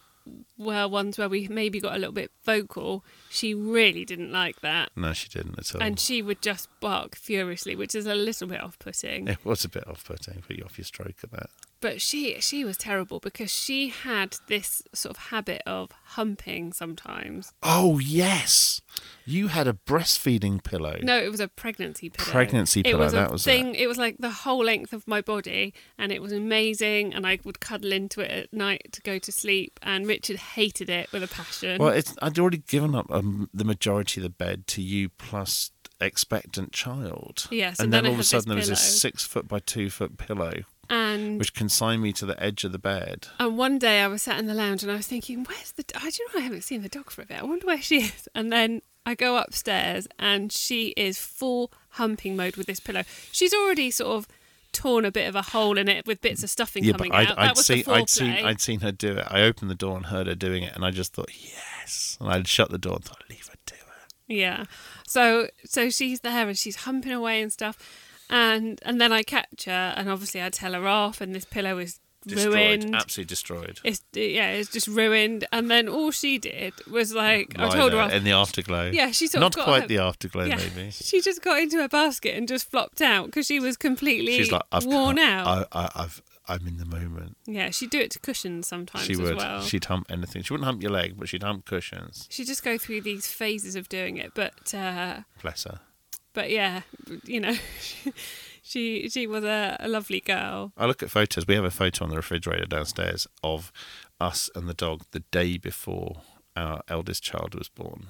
were 0.56 0.88
ones 0.88 1.18
where 1.18 1.28
we 1.28 1.48
maybe 1.48 1.80
got 1.80 1.94
a 1.94 1.98
little 1.98 2.12
bit 2.12 2.30
vocal, 2.44 3.04
she 3.30 3.52
really 3.54 4.04
didn't 4.04 4.32
like 4.32 4.60
that, 4.62 4.90
No, 4.96 5.12
she 5.12 5.28
didn't 5.28 5.58
at 5.58 5.74
all. 5.74 5.82
and 5.82 5.98
she 6.00 6.22
would 6.22 6.40
just 6.40 6.68
bark 6.80 7.14
furiously, 7.16 7.76
which 7.76 7.94
is 7.94 8.06
a 8.06 8.14
little 8.14 8.48
bit 8.48 8.60
off-putting. 8.60 9.28
it 9.28 9.44
was 9.44 9.64
a 9.64 9.68
bit 9.68 9.86
off-putting. 9.86 10.42
Put 10.42 10.56
you 10.56 10.64
off 10.64 10.78
your 10.78 10.84
stroke 10.84 11.16
at 11.22 11.30
that. 11.32 11.50
But 11.84 12.00
she 12.00 12.40
she 12.40 12.64
was 12.64 12.78
terrible 12.78 13.20
because 13.20 13.50
she 13.50 13.90
had 13.90 14.38
this 14.46 14.82
sort 14.94 15.18
of 15.18 15.24
habit 15.24 15.60
of 15.66 15.90
humping 16.16 16.72
sometimes. 16.72 17.52
Oh 17.62 17.98
yes, 17.98 18.80
you 19.26 19.48
had 19.48 19.68
a 19.68 19.74
breastfeeding 19.74 20.64
pillow. 20.64 20.96
No, 21.02 21.18
it 21.18 21.30
was 21.30 21.40
a 21.40 21.48
pregnancy 21.48 22.08
pillow. 22.08 22.30
Pregnancy 22.30 22.80
It 22.80 22.84
pillow, 22.84 23.00
was 23.00 23.12
a 23.12 23.16
that 23.16 23.30
was 23.32 23.44
thing. 23.44 23.74
It 23.74 23.86
was 23.86 23.98
like 23.98 24.16
the 24.18 24.30
whole 24.30 24.64
length 24.64 24.94
of 24.94 25.06
my 25.06 25.20
body, 25.20 25.74
and 25.98 26.10
it 26.10 26.22
was 26.22 26.32
amazing. 26.32 27.12
And 27.12 27.26
I 27.26 27.38
would 27.44 27.60
cuddle 27.60 27.92
into 27.92 28.22
it 28.22 28.30
at 28.30 28.52
night 28.54 28.88
to 28.92 29.02
go 29.02 29.18
to 29.18 29.30
sleep. 29.30 29.78
And 29.82 30.06
Richard 30.06 30.36
hated 30.36 30.88
it 30.88 31.12
with 31.12 31.22
a 31.22 31.28
passion. 31.28 31.78
Well, 31.78 31.90
it's, 31.90 32.16
I'd 32.22 32.38
already 32.38 32.62
given 32.66 32.94
up 32.94 33.10
um, 33.10 33.50
the 33.52 33.66
majority 33.66 34.20
of 34.20 34.22
the 34.22 34.30
bed 34.30 34.66
to 34.68 34.80
you 34.80 35.10
plus 35.10 35.70
expectant 36.00 36.72
child. 36.72 37.46
Yes, 37.50 37.78
and 37.78 37.84
and 37.86 37.92
then 37.92 38.04
then 38.04 38.10
all 38.12 38.14
of 38.14 38.20
a 38.20 38.24
sudden 38.24 38.48
there 38.48 38.56
was 38.56 38.68
this 38.68 39.00
six 39.00 39.24
foot 39.24 39.48
by 39.48 39.58
two 39.58 39.90
foot 39.90 40.16
pillow, 40.16 40.62
and 40.90 41.38
which 41.38 41.54
consigned 41.54 42.02
me 42.02 42.12
to 42.12 42.26
the 42.26 42.40
edge 42.42 42.64
of 42.64 42.72
the 42.72 42.78
bed. 42.78 43.28
and 43.38 43.56
one 43.58 43.78
day 43.78 44.02
I 44.02 44.06
was 44.08 44.22
sat 44.22 44.38
in 44.38 44.46
the 44.46 44.54
lounge 44.54 44.82
and 44.82 44.90
I 44.92 44.96
was 44.96 45.06
thinking, 45.06 45.44
"Where's 45.44 45.72
the? 45.72 45.84
I 45.94 46.10
do 46.10 46.22
you 46.22 46.28
know 46.28 46.40
I 46.40 46.42
haven't 46.42 46.62
seen 46.62 46.82
the 46.82 46.88
dog 46.88 47.10
for 47.10 47.22
a 47.22 47.26
bit. 47.26 47.40
I 47.40 47.44
wonder 47.44 47.66
where 47.66 47.82
she 47.82 48.02
is." 48.02 48.28
And 48.34 48.52
then 48.52 48.82
I 49.06 49.14
go 49.14 49.36
upstairs 49.36 50.08
and 50.18 50.50
she 50.50 50.88
is 50.96 51.18
full 51.18 51.72
humping 51.90 52.36
mode 52.36 52.56
with 52.56 52.66
this 52.66 52.80
pillow. 52.80 53.02
She's 53.32 53.52
already 53.52 53.90
sort 53.90 54.16
of 54.16 54.28
torn 54.72 55.04
a 55.04 55.12
bit 55.12 55.28
of 55.28 55.36
a 55.36 55.42
hole 55.42 55.78
in 55.78 55.88
it 55.88 56.06
with 56.06 56.20
bits 56.20 56.42
of 56.42 56.50
stuffing 56.50 56.84
yeah, 56.84 56.92
coming 56.92 57.10
but 57.10 57.18
I'd, 57.18 57.26
out. 57.28 57.38
I'd 57.38 57.48
that 57.48 57.56
was 57.56 57.66
seen, 57.66 57.82
the 57.84 57.92
I'd 57.92 58.08
seen. 58.10 58.44
I'd 58.44 58.60
seen 58.60 58.80
her 58.80 58.92
do 58.92 59.16
it. 59.18 59.26
I 59.30 59.42
opened 59.42 59.70
the 59.70 59.76
door 59.76 59.96
and 59.96 60.06
heard 60.06 60.26
her 60.26 60.34
doing 60.34 60.62
it, 60.64 60.74
and 60.74 60.84
I 60.84 60.90
just 60.90 61.14
thought, 61.14 61.30
yes. 61.32 62.18
And 62.20 62.28
I'd 62.28 62.48
shut 62.48 62.70
the 62.70 62.78
door 62.78 62.96
and 62.96 63.04
thought, 63.04 63.22
leave 63.30 63.46
her 63.46 63.56
to 63.66 63.74
it. 63.74 63.80
Yeah. 64.26 64.64
So 65.06 65.48
so 65.64 65.90
she's 65.90 66.20
there 66.20 66.48
and 66.48 66.56
she's 66.58 66.76
humping 66.76 67.12
away 67.12 67.42
and 67.42 67.52
stuff. 67.52 67.78
And 68.30 68.80
and 68.84 69.00
then 69.00 69.12
I 69.12 69.22
catch 69.22 69.64
her 69.66 69.94
and 69.96 70.08
obviously 70.08 70.42
I 70.42 70.50
tell 70.50 70.72
her 70.72 70.86
off 70.86 71.20
and 71.20 71.34
this 71.34 71.44
pillow 71.44 71.78
is 71.78 72.00
Destroyed, 72.26 72.54
ruined. 72.54 72.94
absolutely 72.96 73.28
destroyed. 73.28 73.80
It's 73.84 74.00
yeah, 74.14 74.48
it's 74.52 74.70
just 74.70 74.88
ruined. 74.88 75.46
And 75.52 75.70
then 75.70 75.90
all 75.90 76.10
she 76.10 76.38
did 76.38 76.72
was 76.90 77.14
like 77.14 77.54
I 77.58 77.68
told 77.68 77.92
her 77.92 78.00
off. 78.00 78.12
in 78.12 78.24
the 78.24 78.32
afterglow. 78.32 78.90
Yeah, 78.94 79.10
she 79.10 79.26
sort 79.26 79.36
of 79.36 79.40
not 79.42 79.54
got 79.56 79.64
quite 79.64 79.82
her- 79.82 79.88
the 79.88 79.98
afterglow, 79.98 80.44
yeah, 80.44 80.56
maybe. 80.56 80.90
she 80.92 81.20
just 81.20 81.42
got 81.42 81.60
into 81.60 81.84
a 81.84 81.88
basket 81.90 82.34
and 82.34 82.48
just 82.48 82.70
flopped 82.70 83.02
out 83.02 83.26
because 83.26 83.46
she 83.46 83.60
was 83.60 83.76
completely 83.76 84.38
She's 84.38 84.50
like, 84.50 84.62
I've 84.72 84.86
worn 84.86 85.18
out. 85.18 85.68
I, 85.70 85.80
I, 85.84 85.90
I've, 85.96 86.22
I'm 86.48 86.66
in 86.66 86.78
the 86.78 86.86
moment. 86.86 87.36
yeah, 87.46 87.68
she'd 87.68 87.90
do 87.90 88.00
it 88.00 88.10
to 88.12 88.18
cushions 88.18 88.66
sometimes 88.66 89.04
she 89.04 89.12
as 89.12 89.20
would. 89.20 89.36
well. 89.36 89.60
She'd 89.60 89.84
hump 89.84 90.06
anything. 90.10 90.42
She 90.44 90.52
wouldn't 90.54 90.64
hump 90.64 90.80
your 90.82 90.92
leg, 90.92 91.16
but 91.18 91.28
she'd 91.28 91.42
hump 91.42 91.66
cushions. 91.66 92.26
She'd 92.30 92.46
just 92.46 92.62
go 92.64 92.78
through 92.78 93.02
these 93.02 93.26
phases 93.26 93.76
of 93.76 93.90
doing 93.90 94.16
it, 94.16 94.32
but 94.34 94.72
uh, 94.74 95.20
Bless 95.42 95.64
her. 95.64 95.80
But 96.34 96.50
yeah, 96.50 96.82
you 97.24 97.40
know, 97.40 97.54
she 98.62 99.08
she 99.08 99.26
was 99.26 99.44
a, 99.44 99.76
a 99.80 99.88
lovely 99.88 100.20
girl. 100.20 100.72
I 100.76 100.86
look 100.86 101.02
at 101.02 101.10
photos. 101.10 101.46
We 101.46 101.54
have 101.54 101.64
a 101.64 101.70
photo 101.70 102.04
on 102.04 102.10
the 102.10 102.16
refrigerator 102.16 102.66
downstairs 102.66 103.26
of 103.42 103.72
us 104.20 104.50
and 104.54 104.68
the 104.68 104.74
dog 104.74 105.02
the 105.12 105.20
day 105.30 105.56
before 105.56 106.22
our 106.56 106.82
eldest 106.88 107.22
child 107.22 107.54
was 107.54 107.68
born. 107.68 108.08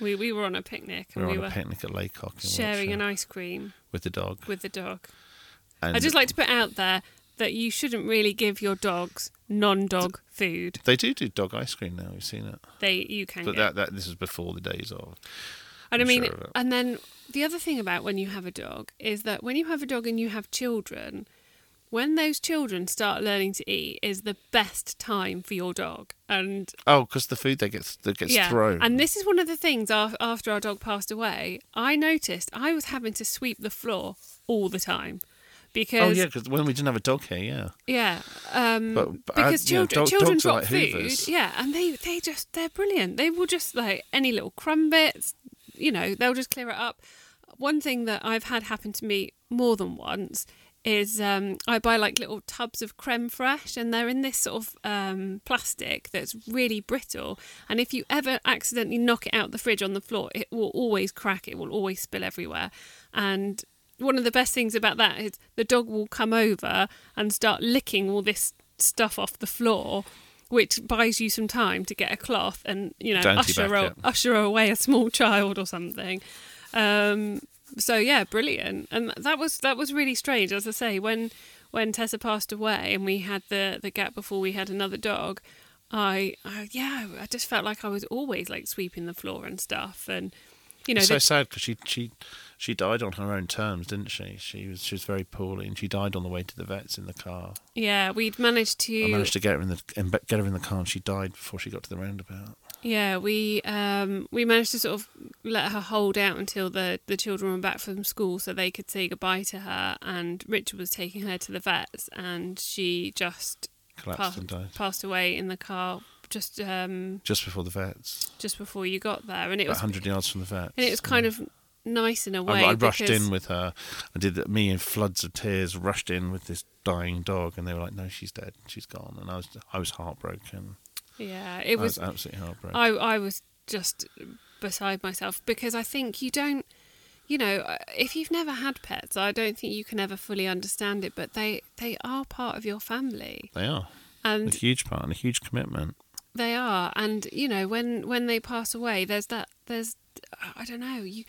We 0.00 0.14
we 0.14 0.32
were 0.32 0.44
on 0.44 0.54
a 0.56 0.62
picnic 0.62 1.08
We 1.14 1.20
and 1.22 1.26
were 1.26 1.32
we 1.32 1.38
on 1.38 1.42
were 1.42 1.48
a 1.48 1.52
picnic 1.52 1.84
at 1.84 1.92
Lacock 1.94 2.34
in 2.42 2.50
sharing 2.50 2.92
an 2.92 3.00
ice 3.00 3.24
cream 3.24 3.72
with 3.92 4.02
the 4.02 4.10
dog. 4.10 4.44
with 4.46 4.60
the 4.62 4.68
dog. 4.68 5.06
And 5.80 5.96
I 5.96 6.00
just 6.00 6.14
like 6.14 6.28
to 6.28 6.34
put 6.34 6.48
out 6.48 6.74
there 6.76 7.02
that 7.36 7.52
you 7.52 7.70
shouldn't 7.70 8.06
really 8.06 8.32
give 8.32 8.62
your 8.62 8.74
dogs 8.76 9.30
non-dog 9.48 10.20
food. 10.30 10.78
they 10.84 10.96
do 10.96 11.12
do 11.14 11.28
dog 11.28 11.54
ice 11.54 11.74
cream 11.74 11.96
now. 11.96 12.10
We've 12.12 12.24
seen 12.24 12.46
it, 12.46 12.58
They 12.80 13.06
you 13.08 13.26
can 13.26 13.44
but 13.44 13.54
get. 13.56 13.60
that, 13.60 13.74
that 13.74 13.94
this 13.94 14.06
is 14.06 14.14
before 14.14 14.54
the 14.54 14.60
days 14.60 14.90
of. 14.92 15.14
And 15.94 16.02
I 16.02 16.04
mean, 16.06 16.24
sure 16.24 16.50
and 16.54 16.70
then 16.72 16.98
the 17.30 17.44
other 17.44 17.58
thing 17.58 17.78
about 17.80 18.04
when 18.04 18.18
you 18.18 18.28
have 18.28 18.46
a 18.46 18.50
dog 18.50 18.92
is 18.98 19.22
that 19.22 19.42
when 19.42 19.56
you 19.56 19.66
have 19.66 19.82
a 19.82 19.86
dog 19.86 20.06
and 20.06 20.18
you 20.20 20.28
have 20.28 20.50
children, 20.50 21.26
when 21.90 22.16
those 22.16 22.40
children 22.40 22.86
start 22.88 23.22
learning 23.22 23.52
to 23.54 23.70
eat 23.70 23.98
is 24.02 24.22
the 24.22 24.36
best 24.50 24.98
time 24.98 25.42
for 25.42 25.54
your 25.54 25.72
dog. 25.72 26.12
And 26.28 26.70
Oh, 26.86 27.02
because 27.04 27.26
the 27.28 27.36
food 27.36 27.58
that 27.60 27.70
gets 27.70 27.96
that 27.96 28.18
gets 28.18 28.32
yeah, 28.34 28.48
thrown. 28.48 28.82
and 28.82 28.98
this 28.98 29.16
is 29.16 29.24
one 29.26 29.38
of 29.38 29.46
the 29.46 29.56
things 29.56 29.90
after 29.90 30.50
our 30.52 30.60
dog 30.60 30.80
passed 30.80 31.10
away. 31.10 31.60
I 31.74 31.96
noticed 31.96 32.50
I 32.52 32.72
was 32.72 32.86
having 32.86 33.12
to 33.14 33.24
sweep 33.24 33.58
the 33.60 33.70
floor 33.70 34.16
all 34.46 34.68
the 34.68 34.80
time 34.80 35.20
because 35.72 36.02
Oh 36.02 36.10
yeah, 36.20 36.26
because 36.26 36.48
when 36.48 36.64
we 36.66 36.72
didn't 36.72 36.86
have 36.86 36.96
a 36.96 37.00
dog 37.00 37.24
here, 37.24 37.38
yeah. 37.38 37.68
yeah, 37.86 38.22
um, 38.52 38.94
But- 38.94 39.26
but, 39.26 39.38
uh, 39.38 39.44
because 39.46 39.64
know, 39.64 39.86
children 39.86 40.00
dog- 40.04 40.08
children 40.08 40.38
drop 40.38 40.54
like 40.56 40.66
food, 40.66 41.28
yeah, 41.28 41.52
and 41.58 41.74
they 41.74 41.92
they 41.92 42.20
just 42.20 42.52
they're 42.52 42.68
brilliant. 42.68 43.16
They 43.16 43.30
will 43.30 43.46
just 43.46 43.74
like 43.74 44.02
any 44.12 44.30
little 44.32 44.52
crumb 44.52 44.88
bits, 44.90 45.34
you 45.74 45.92
know, 45.92 46.14
they'll 46.14 46.34
just 46.34 46.50
clear 46.50 46.70
it 46.70 46.76
up. 46.76 47.02
One 47.56 47.80
thing 47.80 48.04
that 48.06 48.24
I've 48.24 48.44
had 48.44 48.64
happen 48.64 48.92
to 48.94 49.04
me 49.04 49.32
more 49.50 49.76
than 49.76 49.96
once 49.96 50.46
is 50.84 51.18
um, 51.18 51.56
I 51.66 51.78
buy 51.78 51.96
like 51.96 52.18
little 52.18 52.42
tubs 52.42 52.82
of 52.82 52.96
creme 52.96 53.30
fraiche, 53.30 53.76
and 53.76 53.92
they're 53.92 54.08
in 54.08 54.20
this 54.20 54.36
sort 54.36 54.62
of 54.62 54.76
um, 54.84 55.40
plastic 55.44 56.10
that's 56.10 56.36
really 56.46 56.80
brittle. 56.80 57.38
And 57.68 57.80
if 57.80 57.94
you 57.94 58.04
ever 58.10 58.38
accidentally 58.44 58.98
knock 58.98 59.26
it 59.26 59.34
out 59.34 59.50
the 59.50 59.58
fridge 59.58 59.82
on 59.82 59.94
the 59.94 60.00
floor, 60.00 60.30
it 60.34 60.48
will 60.50 60.70
always 60.74 61.10
crack. 61.10 61.48
It 61.48 61.56
will 61.56 61.70
always 61.70 62.00
spill 62.00 62.22
everywhere. 62.22 62.70
And 63.14 63.62
one 63.98 64.18
of 64.18 64.24
the 64.24 64.30
best 64.30 64.52
things 64.52 64.74
about 64.74 64.98
that 64.98 65.18
is 65.18 65.32
the 65.56 65.64
dog 65.64 65.88
will 65.88 66.06
come 66.06 66.32
over 66.32 66.88
and 67.16 67.32
start 67.32 67.62
licking 67.62 68.10
all 68.10 68.22
this 68.22 68.52
stuff 68.78 69.18
off 69.18 69.38
the 69.38 69.46
floor. 69.46 70.04
Which 70.48 70.80
buys 70.86 71.20
you 71.20 71.30
some 71.30 71.48
time 71.48 71.84
to 71.86 71.94
get 71.94 72.12
a 72.12 72.16
cloth 72.16 72.62
and 72.64 72.94
you 73.00 73.14
know 73.14 73.20
usher, 73.20 73.68
back 73.68 73.82
a- 73.82 73.86
it. 73.86 73.92
usher 74.04 74.34
away 74.34 74.70
a 74.70 74.76
small 74.76 75.10
child 75.10 75.58
or 75.58 75.66
something. 75.66 76.20
Um, 76.72 77.40
so 77.78 77.96
yeah, 77.96 78.24
brilliant. 78.24 78.88
And 78.90 79.12
that 79.16 79.38
was 79.38 79.58
that 79.58 79.76
was 79.76 79.92
really 79.92 80.14
strange. 80.14 80.52
As 80.52 80.66
I 80.68 80.70
say, 80.72 80.98
when 80.98 81.30
when 81.70 81.92
Tessa 81.92 82.18
passed 82.18 82.52
away 82.52 82.94
and 82.94 83.04
we 83.04 83.18
had 83.18 83.42
the 83.48 83.78
the 83.82 83.90
gap 83.90 84.14
before 84.14 84.40
we 84.40 84.52
had 84.52 84.70
another 84.70 84.96
dog, 84.96 85.40
I, 85.90 86.34
I 86.44 86.68
yeah, 86.70 87.08
I 87.20 87.26
just 87.26 87.46
felt 87.46 87.64
like 87.64 87.84
I 87.84 87.88
was 87.88 88.04
always 88.04 88.48
like 88.48 88.66
sweeping 88.66 89.06
the 89.06 89.14
floor 89.14 89.46
and 89.46 89.60
stuff. 89.60 90.08
And 90.08 90.34
you 90.86 90.94
know, 90.94 91.00
it's 91.00 91.08
so 91.08 91.18
sad 91.18 91.48
because 91.48 91.62
she 91.62 91.76
she 91.84 92.10
she 92.56 92.74
died 92.74 93.02
on 93.02 93.12
her 93.12 93.32
own 93.32 93.46
terms, 93.46 93.86
didn't 93.88 94.10
she? 94.10 94.36
She 94.38 94.66
was 94.68 94.82
she 94.82 94.94
was 94.94 95.04
very 95.04 95.24
poorly, 95.24 95.66
and 95.66 95.78
she 95.78 95.88
died 95.88 96.16
on 96.16 96.22
the 96.22 96.28
way 96.28 96.42
to 96.42 96.56
the 96.56 96.64
vets 96.64 96.98
in 96.98 97.06
the 97.06 97.14
car. 97.14 97.54
yeah, 97.74 98.10
we'd 98.10 98.38
managed 98.38 98.80
to 98.80 99.04
I 99.04 99.08
managed 99.08 99.32
to 99.34 99.40
get 99.40 99.54
her 99.54 99.60
in 99.60 99.68
the 99.68 100.20
get 100.26 100.40
her 100.40 100.46
in 100.46 100.52
the 100.52 100.60
car, 100.60 100.78
and 100.78 100.88
she 100.88 101.00
died 101.00 101.32
before 101.32 101.58
she 101.58 101.70
got 101.70 101.82
to 101.84 101.90
the 101.90 101.96
roundabout. 101.96 102.56
Yeah, 102.82 103.16
we 103.16 103.62
um, 103.62 104.28
we 104.30 104.44
managed 104.44 104.72
to 104.72 104.78
sort 104.78 105.00
of 105.00 105.08
let 105.42 105.72
her 105.72 105.80
hold 105.80 106.18
out 106.18 106.36
until 106.36 106.68
the, 106.68 107.00
the 107.06 107.16
children 107.16 107.52
were 107.52 107.58
back 107.58 107.78
from 107.78 108.04
school 108.04 108.38
so 108.38 108.52
they 108.52 108.70
could 108.70 108.90
say 108.90 109.08
goodbye 109.08 109.42
to 109.44 109.60
her. 109.60 109.96
And 110.02 110.44
Richard 110.46 110.78
was 110.78 110.90
taking 110.90 111.22
her 111.22 111.38
to 111.38 111.52
the 111.52 111.60
vets, 111.60 112.08
and 112.12 112.58
she 112.58 113.12
just 113.16 113.70
Collapsed 113.96 114.20
passed, 114.20 114.38
and 114.38 114.46
died 114.46 114.74
passed 114.74 115.02
away 115.02 115.34
in 115.34 115.48
the 115.48 115.56
car 115.56 116.02
just 116.28 116.60
um, 116.60 117.20
just 117.24 117.44
before 117.44 117.64
the 117.64 117.70
vets, 117.70 118.30
just 118.38 118.58
before 118.58 118.86
you 118.86 118.98
got 118.98 119.26
there. 119.26 119.50
And 119.50 119.60
it 119.60 119.64
about 119.64 119.72
was 119.72 119.80
hundred 119.80 120.06
yards 120.06 120.28
from 120.28 120.40
the 120.40 120.46
vets. 120.46 120.72
and 120.76 120.86
it 120.86 120.90
was 120.90 121.00
kind 121.00 121.26
of 121.26 121.40
nice 121.84 122.26
in 122.26 122.34
a 122.34 122.42
way. 122.42 122.64
I, 122.64 122.70
I 122.70 122.74
rushed 122.74 123.08
in 123.10 123.30
with 123.30 123.46
her. 123.46 123.72
I 124.14 124.18
did 124.18 124.34
that. 124.36 124.48
me 124.48 124.70
in 124.70 124.78
floods 124.78 125.24
of 125.24 125.32
tears. 125.32 125.76
Rushed 125.76 126.10
in 126.10 126.30
with 126.30 126.44
this 126.44 126.64
dying 126.84 127.22
dog, 127.22 127.54
and 127.56 127.66
they 127.66 127.74
were 127.74 127.80
like, 127.80 127.94
"No, 127.94 128.08
she's 128.08 128.32
dead. 128.32 128.54
She's 128.66 128.86
gone." 128.86 129.16
And 129.20 129.30
I 129.30 129.36
was 129.36 129.48
I 129.72 129.78
was 129.78 129.90
heartbroken. 129.90 130.76
Yeah, 131.18 131.60
it 131.60 131.78
I 131.78 131.82
was. 131.82 131.98
was 131.98 132.08
absolutely 132.08 132.44
heartbroken. 132.44 132.76
I 132.80 132.88
I 132.88 133.18
was 133.18 133.42
just 133.66 134.06
beside 134.60 135.02
myself 135.02 135.40
because 135.46 135.74
I 135.74 135.82
think 135.82 136.22
you 136.22 136.30
don't, 136.30 136.64
you 137.26 137.38
know, 137.38 137.76
if 137.96 138.16
you've 138.16 138.30
never 138.30 138.52
had 138.52 138.82
pets, 138.82 139.16
I 139.16 139.30
don't 139.32 139.58
think 139.58 139.74
you 139.74 139.84
can 139.84 140.00
ever 140.00 140.16
fully 140.16 140.46
understand 140.46 141.04
it. 141.04 141.14
But 141.14 141.34
they 141.34 141.62
they 141.76 141.96
are 142.02 142.24
part 142.24 142.56
of 142.56 142.64
your 142.64 142.80
family, 142.80 143.50
they 143.54 143.66
are 143.66 143.88
and 144.24 144.48
a 144.52 144.56
huge 144.56 144.84
part 144.86 145.02
and 145.02 145.12
a 145.12 145.14
huge 145.14 145.40
commitment. 145.40 145.96
They 146.34 146.54
are, 146.54 146.92
and 146.96 147.26
you 147.32 147.48
know, 147.48 147.68
when 147.68 148.06
when 148.08 148.26
they 148.26 148.40
pass 148.40 148.74
away, 148.74 149.04
there's 149.04 149.26
that 149.26 149.48
there's 149.66 149.96
I 150.56 150.64
don't 150.64 150.80
know 150.80 151.02
you. 151.02 151.24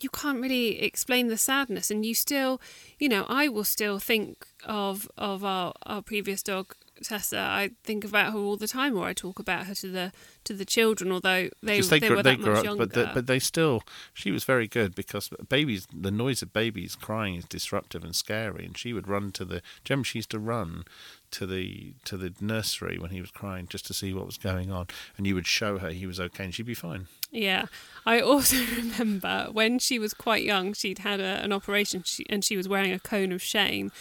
You 0.00 0.08
can't 0.08 0.40
really 0.40 0.80
explain 0.80 1.28
the 1.28 1.36
sadness, 1.36 1.90
and 1.90 2.06
you 2.06 2.14
still, 2.14 2.58
you 2.98 3.06
know, 3.06 3.26
I 3.28 3.48
will 3.48 3.64
still 3.64 3.98
think 3.98 4.46
of 4.64 5.10
of 5.18 5.44
our, 5.44 5.74
our 5.84 6.00
previous 6.00 6.42
dog 6.42 6.74
Tessa. 7.02 7.38
I 7.38 7.70
think 7.82 8.04
about 8.04 8.32
her 8.32 8.38
all 8.38 8.56
the 8.56 8.68
time, 8.68 8.96
or 8.96 9.06
I 9.06 9.12
talk 9.12 9.38
about 9.38 9.66
her 9.66 9.74
to 9.76 9.88
the 9.88 10.12
to 10.44 10.54
the 10.54 10.64
children, 10.64 11.12
although 11.12 11.48
they 11.62 11.80
they, 11.80 11.98
they 11.98 12.00
grew, 12.00 12.16
were 12.16 12.22
they 12.22 12.36
that 12.36 12.42
grew 12.42 12.52
much 12.52 12.58
up, 12.58 12.64
younger. 12.64 12.86
but 12.86 12.94
they, 12.94 13.10
but 13.14 13.26
they 13.26 13.38
still. 13.38 13.82
She 14.14 14.30
was 14.30 14.44
very 14.44 14.68
good 14.68 14.94
because 14.94 15.30
babies, 15.48 15.86
the 15.92 16.10
noise 16.10 16.42
of 16.42 16.52
babies 16.52 16.96
crying 16.96 17.34
is 17.34 17.44
disruptive 17.44 18.04
and 18.04 18.14
scary, 18.14 18.64
and 18.64 18.76
she 18.76 18.92
would 18.92 19.08
run 19.08 19.32
to 19.32 19.44
the. 19.44 19.62
Gem, 19.84 20.02
she 20.02 20.18
used 20.18 20.30
to 20.30 20.38
run 20.38 20.84
to 21.30 21.46
the 21.46 21.94
to 22.04 22.16
the 22.16 22.34
nursery 22.40 22.98
when 22.98 23.10
he 23.10 23.20
was 23.20 23.30
crying 23.30 23.66
just 23.68 23.86
to 23.86 23.94
see 23.94 24.12
what 24.12 24.26
was 24.26 24.38
going 24.38 24.70
on, 24.70 24.86
and 25.16 25.26
you 25.26 25.34
would 25.34 25.46
show 25.46 25.78
her 25.78 25.90
he 25.90 26.06
was 26.06 26.20
okay, 26.20 26.44
and 26.44 26.54
she'd 26.54 26.66
be 26.66 26.74
fine. 26.74 27.06
Yeah. 27.30 27.66
I 28.04 28.20
also 28.20 28.56
remember 28.76 29.48
when 29.52 29.78
she 29.78 29.98
was 29.98 30.14
quite 30.14 30.44
young, 30.44 30.72
she'd 30.72 30.98
had 30.98 31.20
a, 31.20 31.42
an 31.42 31.52
operation 31.52 32.02
she, 32.04 32.24
and 32.28 32.44
she 32.44 32.56
was 32.56 32.68
wearing 32.68 32.92
a 32.92 32.98
cone 32.98 33.32
of 33.32 33.42
shame. 33.42 33.92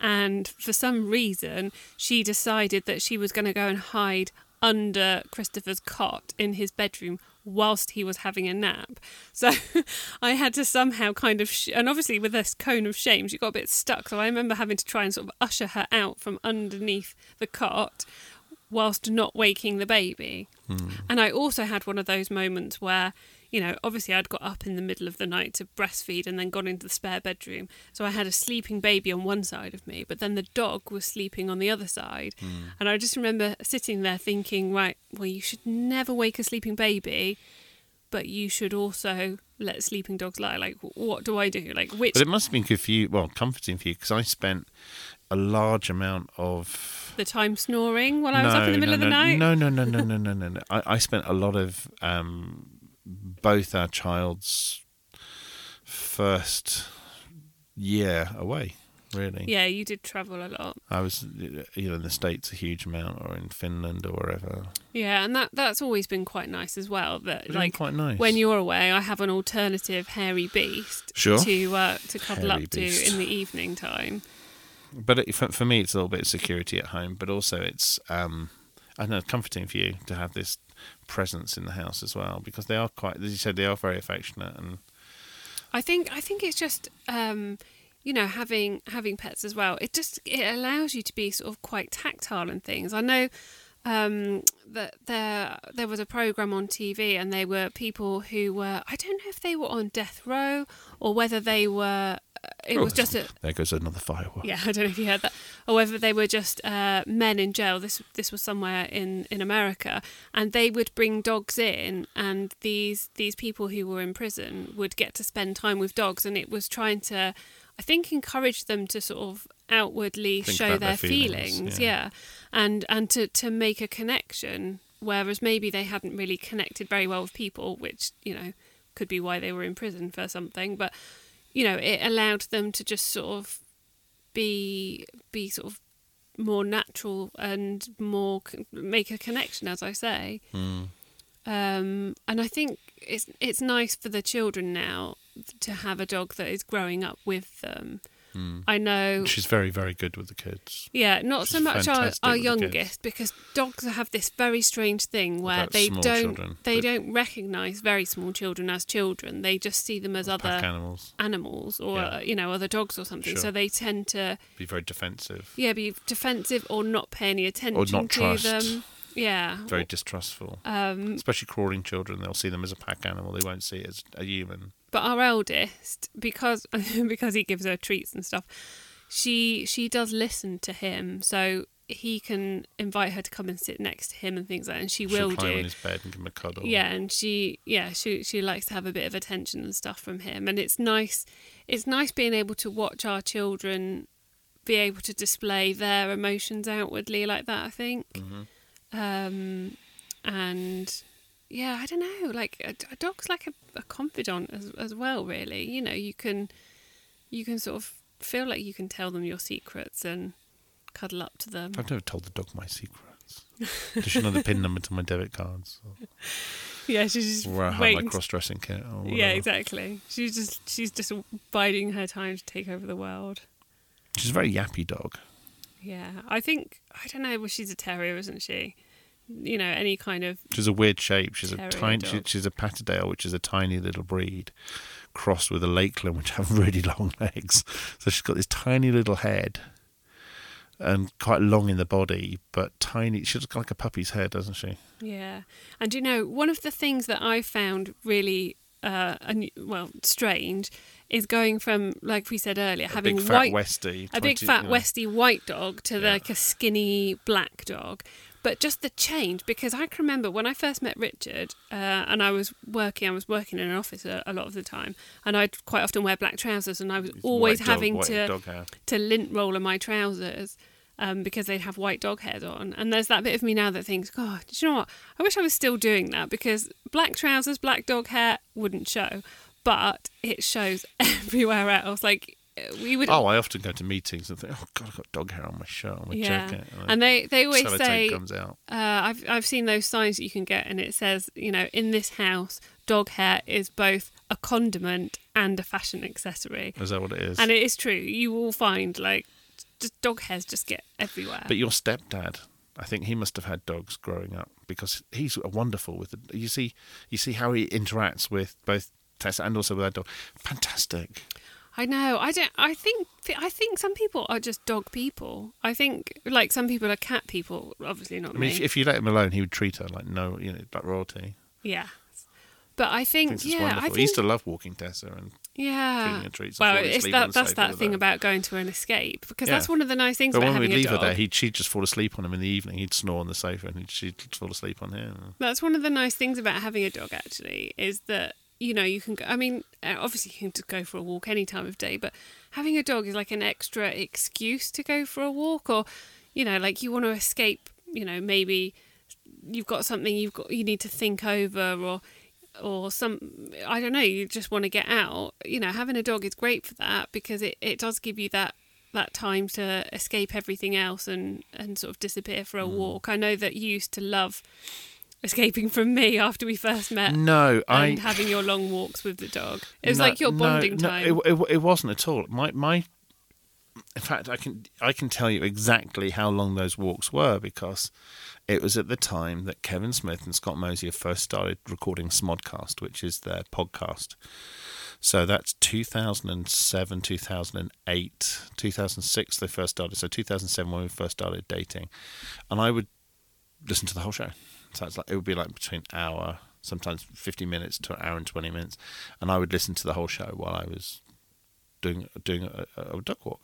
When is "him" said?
180.72-181.20, 184.16-184.36, 186.20-186.26, 190.20-190.46, 318.96-319.06, 332.24-332.32, 334.92-335.34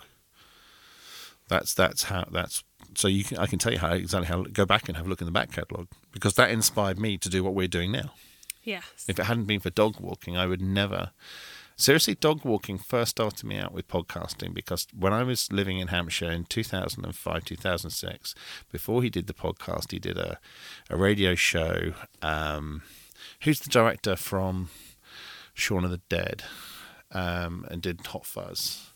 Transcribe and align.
That's 1.49 1.75
that's 1.75 2.05
how 2.05 2.27
that's 2.31 2.65
so 2.95 3.09
you 3.09 3.25
can 3.25 3.39
I 3.39 3.47
can 3.47 3.59
tell 3.59 3.73
you 3.73 3.79
how 3.79 3.93
exactly 3.93 4.27
how 4.27 4.43
go 4.43 4.67
back 4.67 4.89
and 4.89 4.97
have 4.97 5.07
a 5.07 5.09
look 5.09 5.21
in 5.21 5.27
the 5.27 5.33
back 5.33 5.53
catalogue 5.53 5.89
because 6.13 6.35
that 6.35 6.51
inspired 6.51 6.99
me 6.99 7.19
to 7.19 7.29
do 7.29 7.45
what 7.45 7.55
we're 7.55 7.69
doing 7.69 7.93
now. 7.93 8.13
yes. 8.65 9.05
If 9.09 9.19
it 9.19 9.27
hadn't 9.27 9.45
been 9.45 9.61
for 9.61 9.71
dog 9.71 10.01
walking, 10.01 10.37
I 10.37 10.47
would 10.47 10.61
never. 10.61 11.11
Seriously, 11.79 12.15
dog 12.15 12.43
walking 12.43 12.79
first 12.79 13.11
started 13.11 13.45
me 13.45 13.59
out 13.59 13.71
with 13.71 13.87
podcasting 13.87 14.55
because 14.55 14.87
when 14.99 15.13
I 15.13 15.23
was 15.23 15.53
living 15.53 15.79
in 15.79 15.89
Hampshire 15.89 16.31
in 16.31 16.45
2005, 16.45 17.45
2006, 17.45 18.35
before 18.73 19.03
he 19.03 19.11
did 19.11 19.27
the 19.27 19.35
podcast, 19.35 19.91
he 19.93 19.99
did 19.99 20.17
a, 20.17 20.39
a 20.89 20.97
radio 20.97 21.35
show. 21.35 21.93
Um, 22.23 22.81
who's 23.43 23.61
the 23.61 23.69
director 23.69 24.17
from 24.17 24.71
Shaun 25.53 25.85
of 25.85 25.91
the 25.91 26.01
Dead 26.09 26.45
um, 27.13 27.67
and 27.71 27.83
did 27.83 28.07
Hot 28.07 28.25
Fuzz? 28.25 28.89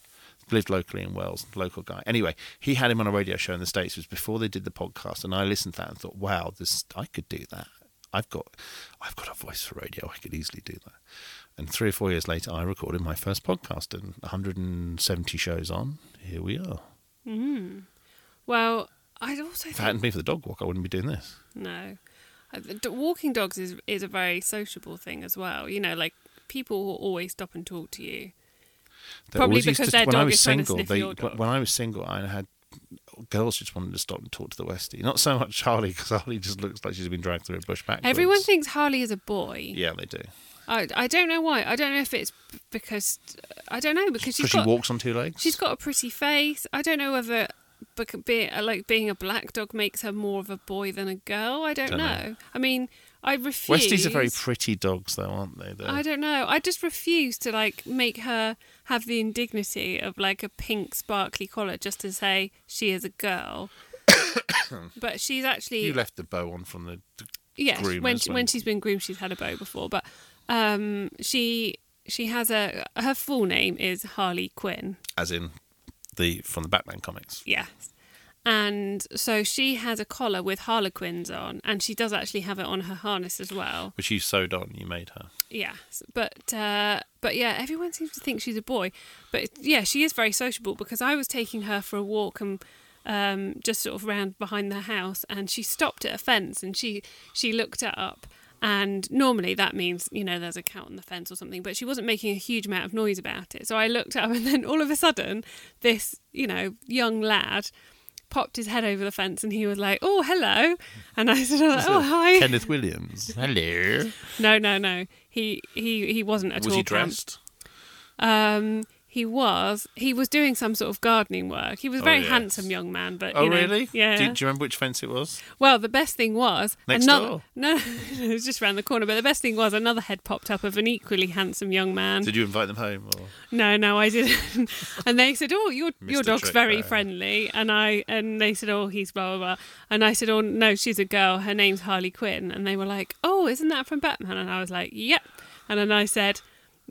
Lived 0.51 0.71
locally 0.71 1.03
in 1.03 1.12
Wales, 1.12 1.45
local 1.55 1.83
guy. 1.83 2.03
Anyway, 2.07 2.35
he 2.59 2.77
had 2.77 2.90
him 2.90 3.01
on 3.01 3.07
a 3.07 3.12
radio 3.12 3.37
show 3.37 3.53
in 3.53 3.61
the 3.61 3.66
States. 3.66 3.99
It 3.99 4.01
was 4.01 4.07
before 4.07 4.38
they 4.38 4.49
did 4.49 4.64
the 4.64 4.71
podcast, 4.71 5.23
and 5.23 5.35
I 5.35 5.45
listened 5.45 5.75
to 5.75 5.83
that 5.83 5.90
and 5.90 5.99
thought, 5.99 6.16
wow, 6.16 6.55
this 6.59 6.87
I 6.97 7.05
could 7.05 7.29
do 7.29 7.45
that. 7.51 7.66
I've 8.12 8.29
got, 8.31 8.57
I've 9.01 9.16
got 9.16 9.29
a 9.29 9.35
voice 9.35 9.62
for 9.62 9.79
radio. 9.81 10.11
I 10.12 10.19
could 10.19 10.35
easily 10.35 10.62
do 10.64 10.73
that. 10.73 10.95
And 11.61 11.68
three 11.68 11.90
or 11.90 11.92
four 11.92 12.11
years 12.11 12.27
later, 12.27 12.51
I 12.53 12.62
recorded 12.62 13.03
my 13.03 13.14
first 13.14 13.44
podcast, 13.44 13.92
and 13.92 14.14
170 14.20 15.37
shows 15.37 15.70
on, 15.70 15.99
here 16.18 16.40
we 16.40 16.57
are. 16.59 16.81
Hmm. 17.25 17.81
Well, 18.46 18.88
I 19.20 19.38
also 19.40 19.68
If 19.68 19.79
it 19.79 19.83
hadn't 19.83 20.01
been 20.01 20.11
for 20.11 20.16
the 20.16 20.23
dog 20.25 20.46
walk, 20.46 20.62
I 20.62 20.64
wouldn't 20.64 20.83
be 20.83 20.88
doing 20.88 21.07
this. 21.07 21.37
no. 21.55 21.99
Walking 22.87 23.33
dogs 23.33 23.59
is 23.59 23.77
is 23.87 24.03
a 24.03 24.09
very 24.09 24.40
sociable 24.40 24.96
thing 24.96 25.23
as 25.23 25.37
well. 25.37 25.68
You 25.68 25.79
know, 25.79 25.94
like 25.94 26.14
people 26.49 26.85
will 26.85 26.96
always 26.96 27.31
stop 27.31 27.55
and 27.55 27.64
talk 27.64 27.92
to 27.92 28.03
you. 28.03 28.33
They 29.31 29.37
Probably 29.38 29.61
because 29.62 29.87
to- 29.87 29.92
their 29.92 30.07
when 30.07 30.16
I 30.16 30.18
dog 30.20 30.27
was 30.27 30.35
is 30.35 30.42
trying 30.42 30.59
to 30.59 30.64
single, 30.64 30.77
sniff 30.79 30.88
they, 30.88 30.99
your 30.99 31.14
dog. 31.14 31.38
when 31.38 31.49
I 31.49 31.61
was 31.61 31.70
single, 31.70 32.05
I 32.07 32.27
had 32.27 32.46
girls 33.29 33.57
just 33.59 33.77
wanted 33.77 33.92
to 33.92 33.99
stop 33.99 34.18
and 34.18 34.33
talk 34.33 34.51
to 34.51 34.57
the 34.57 34.64
Westie. 34.64 35.01
Not 35.01 35.20
so 35.20 35.38
much 35.38 35.57
Charlie, 35.57 35.90
because 35.90 36.09
Charlie 36.09 36.38
just 36.40 36.61
looks 36.61 36.85
like 36.85 36.94
she's 36.94 37.07
been 37.09 37.20
dragged 37.20 37.44
through 37.46 37.59
a 37.59 37.61
bush 37.61 37.85
backwards. 37.87 38.09
Everyone 38.09 38.42
thinks 38.42 38.68
Harley 38.68 39.03
is 39.03 39.12
a 39.12 39.16
boy. 39.16 39.70
Yeah, 39.75 39.92
they 39.96 40.07
do. 40.07 40.23
I, 40.70 40.87
I 40.94 41.06
don't 41.09 41.28
know 41.28 41.40
why. 41.40 41.64
I 41.64 41.74
don't 41.76 41.92
know 41.92 42.00
if 42.00 42.14
it's 42.14 42.33
because 42.70 43.18
I 43.68 43.80
don't 43.80 43.94
know 43.96 44.11
because 44.11 44.37
she's 44.37 44.48
she 44.48 44.56
got 44.59 44.66
walks 44.66 44.88
on 44.90 44.98
two 44.98 45.12
legs. 45.12 45.42
she's 45.42 45.56
got 45.56 45.72
a 45.72 45.76
pretty 45.76 46.09
face. 46.11 46.66
I 46.72 46.80
don't 46.80 46.98
know 46.98 47.12
whether 47.12 47.48
bec- 47.96 48.24
be, 48.24 48.48
uh, 48.48 48.62
like 48.62 48.87
being 48.87 49.11
a 49.11 49.14
black 49.14 49.52
dog 49.52 49.74
makes 49.74 50.02
her 50.02 50.12
more 50.12 50.38
of 50.40 50.48
a 50.48 50.56
boy 50.59 50.92
than 50.92 51.09
a 51.09 51.16
girl. 51.16 51.64
I 51.64 51.74
don't, 51.74 51.90
Don't 51.90 51.98
know. 51.98 52.06
know. 52.22 52.37
I 52.54 52.59
mean, 52.59 52.88
I 53.24 53.35
refuse. 53.35 53.83
Westies 53.90 54.06
are 54.06 54.11
very 54.11 54.30
pretty 54.30 54.76
dogs, 54.76 55.16
though, 55.16 55.24
aren't 55.24 55.59
they? 55.59 55.72
They're- 55.72 55.88
I 55.90 56.02
don't 56.02 56.20
know. 56.20 56.46
I 56.48 56.61
just 56.61 56.83
refuse 56.85 57.37
to 57.38 57.50
like 57.52 57.85
make 57.85 58.18
her 58.18 58.56
have 58.85 59.06
the 59.06 59.18
indignity 59.20 59.98
of 59.98 60.18
like 60.18 60.42
a 60.44 60.48
pink 60.48 60.94
sparkly 60.94 61.46
collar 61.48 61.76
just 61.78 61.98
to 62.00 62.12
say 62.12 62.52
she 62.66 62.90
is 62.90 63.04
a 63.04 63.11
girl. 63.11 63.70
but 65.00 65.20
she's 65.20 65.44
actually 65.44 65.85
You 65.87 65.94
left 65.94 66.16
the 66.16 66.22
bow 66.24 66.52
on 66.52 66.64
from 66.64 66.85
the. 66.87 67.00
the 67.18 67.26
yes 67.56 67.83
when 67.83 68.16
she, 68.18 68.30
when- 68.30 68.35
when 68.35 68.46
she's 68.46 68.62
been 68.64 68.78
groomed 68.80 69.02
she's 69.02 69.18
had 69.18 69.33
a 69.33 69.37
bow 69.37 69.56
before 69.56 69.88
but 69.88 70.04
um 70.51 71.09
she 71.21 71.77
she 72.07 72.27
has 72.27 72.51
a 72.51 72.85
her 72.97 73.15
full 73.15 73.45
name 73.47 73.77
is 73.79 74.03
Harley 74.17 74.51
Quinn. 74.55 74.97
As 75.17 75.31
in 75.31 75.51
the 76.17 76.41
from 76.45 76.63
the 76.65 76.69
Batman 76.69 77.01
comics. 77.01 77.43
yes. 77.47 77.71
And 78.45 79.07
so 79.15 79.43
she 79.45 79.75
has 79.75 80.01
a 80.01 80.05
collar 80.07 80.43
with 80.43 80.61
harlequins 80.61 81.31
on 81.31 81.61
and 81.63 81.83
she 81.83 81.95
does 81.95 82.13
actually 82.13 82.41
have 82.41 82.59
it 82.59 82.65
on 82.65 82.81
her 82.83 82.95
harness 82.95 83.39
as 83.39 83.53
well. 83.53 83.93
Which 83.99 84.11
you 84.11 84.19
sewed 84.19 84.55
on, 84.55 84.73
you 84.75 84.87
made 84.87 85.11
her. 85.11 85.27
yes 85.51 86.03
but 86.15 86.53
uh 86.55 87.01
but 87.21 87.37
yeah 87.37 87.55
everyone 87.59 87.93
seems 87.93 88.13
to 88.13 88.21
think 88.21 88.41
she's 88.41 88.57
a 88.57 88.63
boy. 88.63 88.93
But 89.31 89.51
yeah 89.61 89.85
she 89.85 90.03
is 90.03 90.13
very 90.15 90.33
sociable 90.33 90.75
because 90.75 91.01
I 91.03 91.15
was 91.17 91.29
taking 91.29 91.63
her 91.63 91.81
for 91.83 91.97
a 91.99 92.03
walk 92.03 92.41
and 92.41 92.65
um, 93.07 93.57
just 93.65 93.81
sort 93.83 93.95
of 93.95 94.05
round 94.05 94.39
behind 94.39 94.71
the 94.71 94.81
house, 94.81 95.25
and 95.31 95.49
she 95.49 95.63
stopped 95.63 96.05
at 96.05 96.15
a 96.15 96.19
fence, 96.19 96.63
and 96.63 96.77
she 96.77 97.03
she 97.33 97.51
looked 97.51 97.83
up, 97.83 98.27
and 98.62 99.11
normally 99.11 99.55
that 99.55 99.75
means 99.75 100.09
you 100.12 100.25
know 100.25 100.38
there's 100.38 100.57
a 100.57 100.62
cat 100.62 100.85
on 100.87 100.96
the 100.96 101.03
fence 101.03 101.31
or 101.33 101.37
something, 101.37 101.62
but 101.62 101.77
she 101.77 101.85
wasn't 101.85 102.07
making 102.07 102.31
a 102.33 102.38
huge 102.38 102.66
amount 102.66 102.85
of 102.85 102.92
noise 102.92 103.18
about 103.18 103.55
it. 103.55 103.66
So 103.66 103.77
I 103.77 103.87
looked 103.87 104.16
up, 104.16 104.31
and 104.35 104.46
then 104.46 104.64
all 104.64 104.81
of 104.83 104.90
a 104.90 104.96
sudden, 104.96 105.44
this 105.81 106.16
you 106.33 106.46
know 106.46 106.75
young 106.87 107.20
lad 107.20 107.70
popped 108.29 108.57
his 108.57 108.68
head 108.68 108.85
over 108.85 109.03
the 109.03 109.11
fence, 109.11 109.42
and 109.42 109.53
he 109.53 109.66
was 109.66 109.79
like, 109.79 109.99
"Oh, 110.03 110.23
hello," 110.23 110.77
and 111.16 111.31
I 111.31 111.42
said, 111.42 111.61
"Oh, 111.62 112.01
hi." 112.01 112.38
Kenneth 112.38 112.68
Williams. 112.68 113.35
Hello. 113.37 114.11
No, 114.38 114.59
no, 114.59 114.79
no. 114.79 115.07
He 115.29 115.61
he 115.75 116.12
he 116.12 116.23
wasn't 116.23 116.53
at 116.53 116.64
Was 116.64 116.73
all 116.73 116.79
he 116.79 116.85
camp. 116.85 116.87
dressed? 117.09 117.38
Um, 118.18 118.83
he 119.12 119.27
was. 119.27 119.88
He 119.96 120.14
was 120.14 120.29
doing 120.29 120.55
some 120.55 120.77
sort 120.77 120.88
of 120.88 121.01
gardening 121.01 121.49
work. 121.49 121.81
He 121.81 121.88
was 121.88 121.99
a 121.99 122.03
Oh, 122.03 122.05
very 122.05 122.20
yes. 122.20 122.29
handsome 122.29 122.70
young 122.70 122.92
man, 122.92 123.16
but 123.16 123.35
Oh, 123.35 123.49
know, 123.49 123.57
really? 123.57 123.88
Yeah. 123.92 124.16
Do, 124.16 124.33
do 124.33 124.44
you 124.44 124.46
remember 124.46 124.62
which 124.62 124.77
fence 124.77 125.03
it 125.03 125.09
was? 125.11 125.42
Well, 125.59 125.81
the 125.81 125.88
best 125.88 126.14
thing 126.16 126.35
was 126.35 126.77
Next 126.87 127.05
another. 127.05 127.27
door? 127.27 127.42
No, 127.57 127.77
it 128.12 128.33
was 128.33 128.44
just 128.44 128.62
around 128.62 128.77
the 128.77 128.83
corner. 128.85 129.07
But 129.07 129.16
the 129.16 129.23
best 129.23 129.42
thing 129.42 129.57
was 129.57 129.73
another 129.75 130.01
head 130.01 130.23
popped 130.23 130.49
up 130.51 130.62
of 130.62 130.77
an 130.79 130.87
equally 130.87 131.27
handsome 131.27 131.73
young 131.73 131.92
man. 131.94 132.23
Did 132.23 132.37
you 132.37 132.44
invite 132.44 132.68
them 132.68 132.77
home? 132.77 133.11
Or? 133.18 133.27
No, 133.51 133.77
no, 133.77 133.99
I 133.99 134.09
didn't. 134.09 134.70
and 135.07 135.18
they 135.18 135.35
said, 135.35 135.51
"Oh, 135.53 135.70
your 135.70 135.90
your 136.07 136.23
dog's 136.23 136.51
very 136.51 136.81
friendly." 136.81 137.51
And 137.53 137.70
I 137.73 138.05
and 138.07 138.40
they 138.40 138.55
said, 138.55 138.68
"Oh, 138.68 138.87
he's 138.87 139.11
blah 139.11 139.37
blah 139.37 139.38
blah." 139.57 139.64
And 139.90 140.05
I 140.05 140.12
said, 140.12 140.31
"Oh, 140.31 140.40
no, 140.40 140.77
she's 140.77 141.01
a 141.01 141.05
girl. 141.05 141.38
Her 141.38 141.53
name's 141.55 141.81
Harley 141.81 142.11
Quinn." 142.12 142.53
And 142.53 142.64
they 142.66 142.77
were 142.77 142.87
like, 142.87 143.16
"Oh, 143.25 143.49
isn't 143.49 143.68
that 143.68 143.87
from 143.87 143.99
Batman?" 143.99 144.37
And 144.37 144.49
I 144.49 144.61
was 144.61 144.70
like, 144.70 144.90
"Yep." 144.92 145.23
And 145.68 145.81
then 145.81 145.90
I 145.90 146.05
said. 146.05 146.40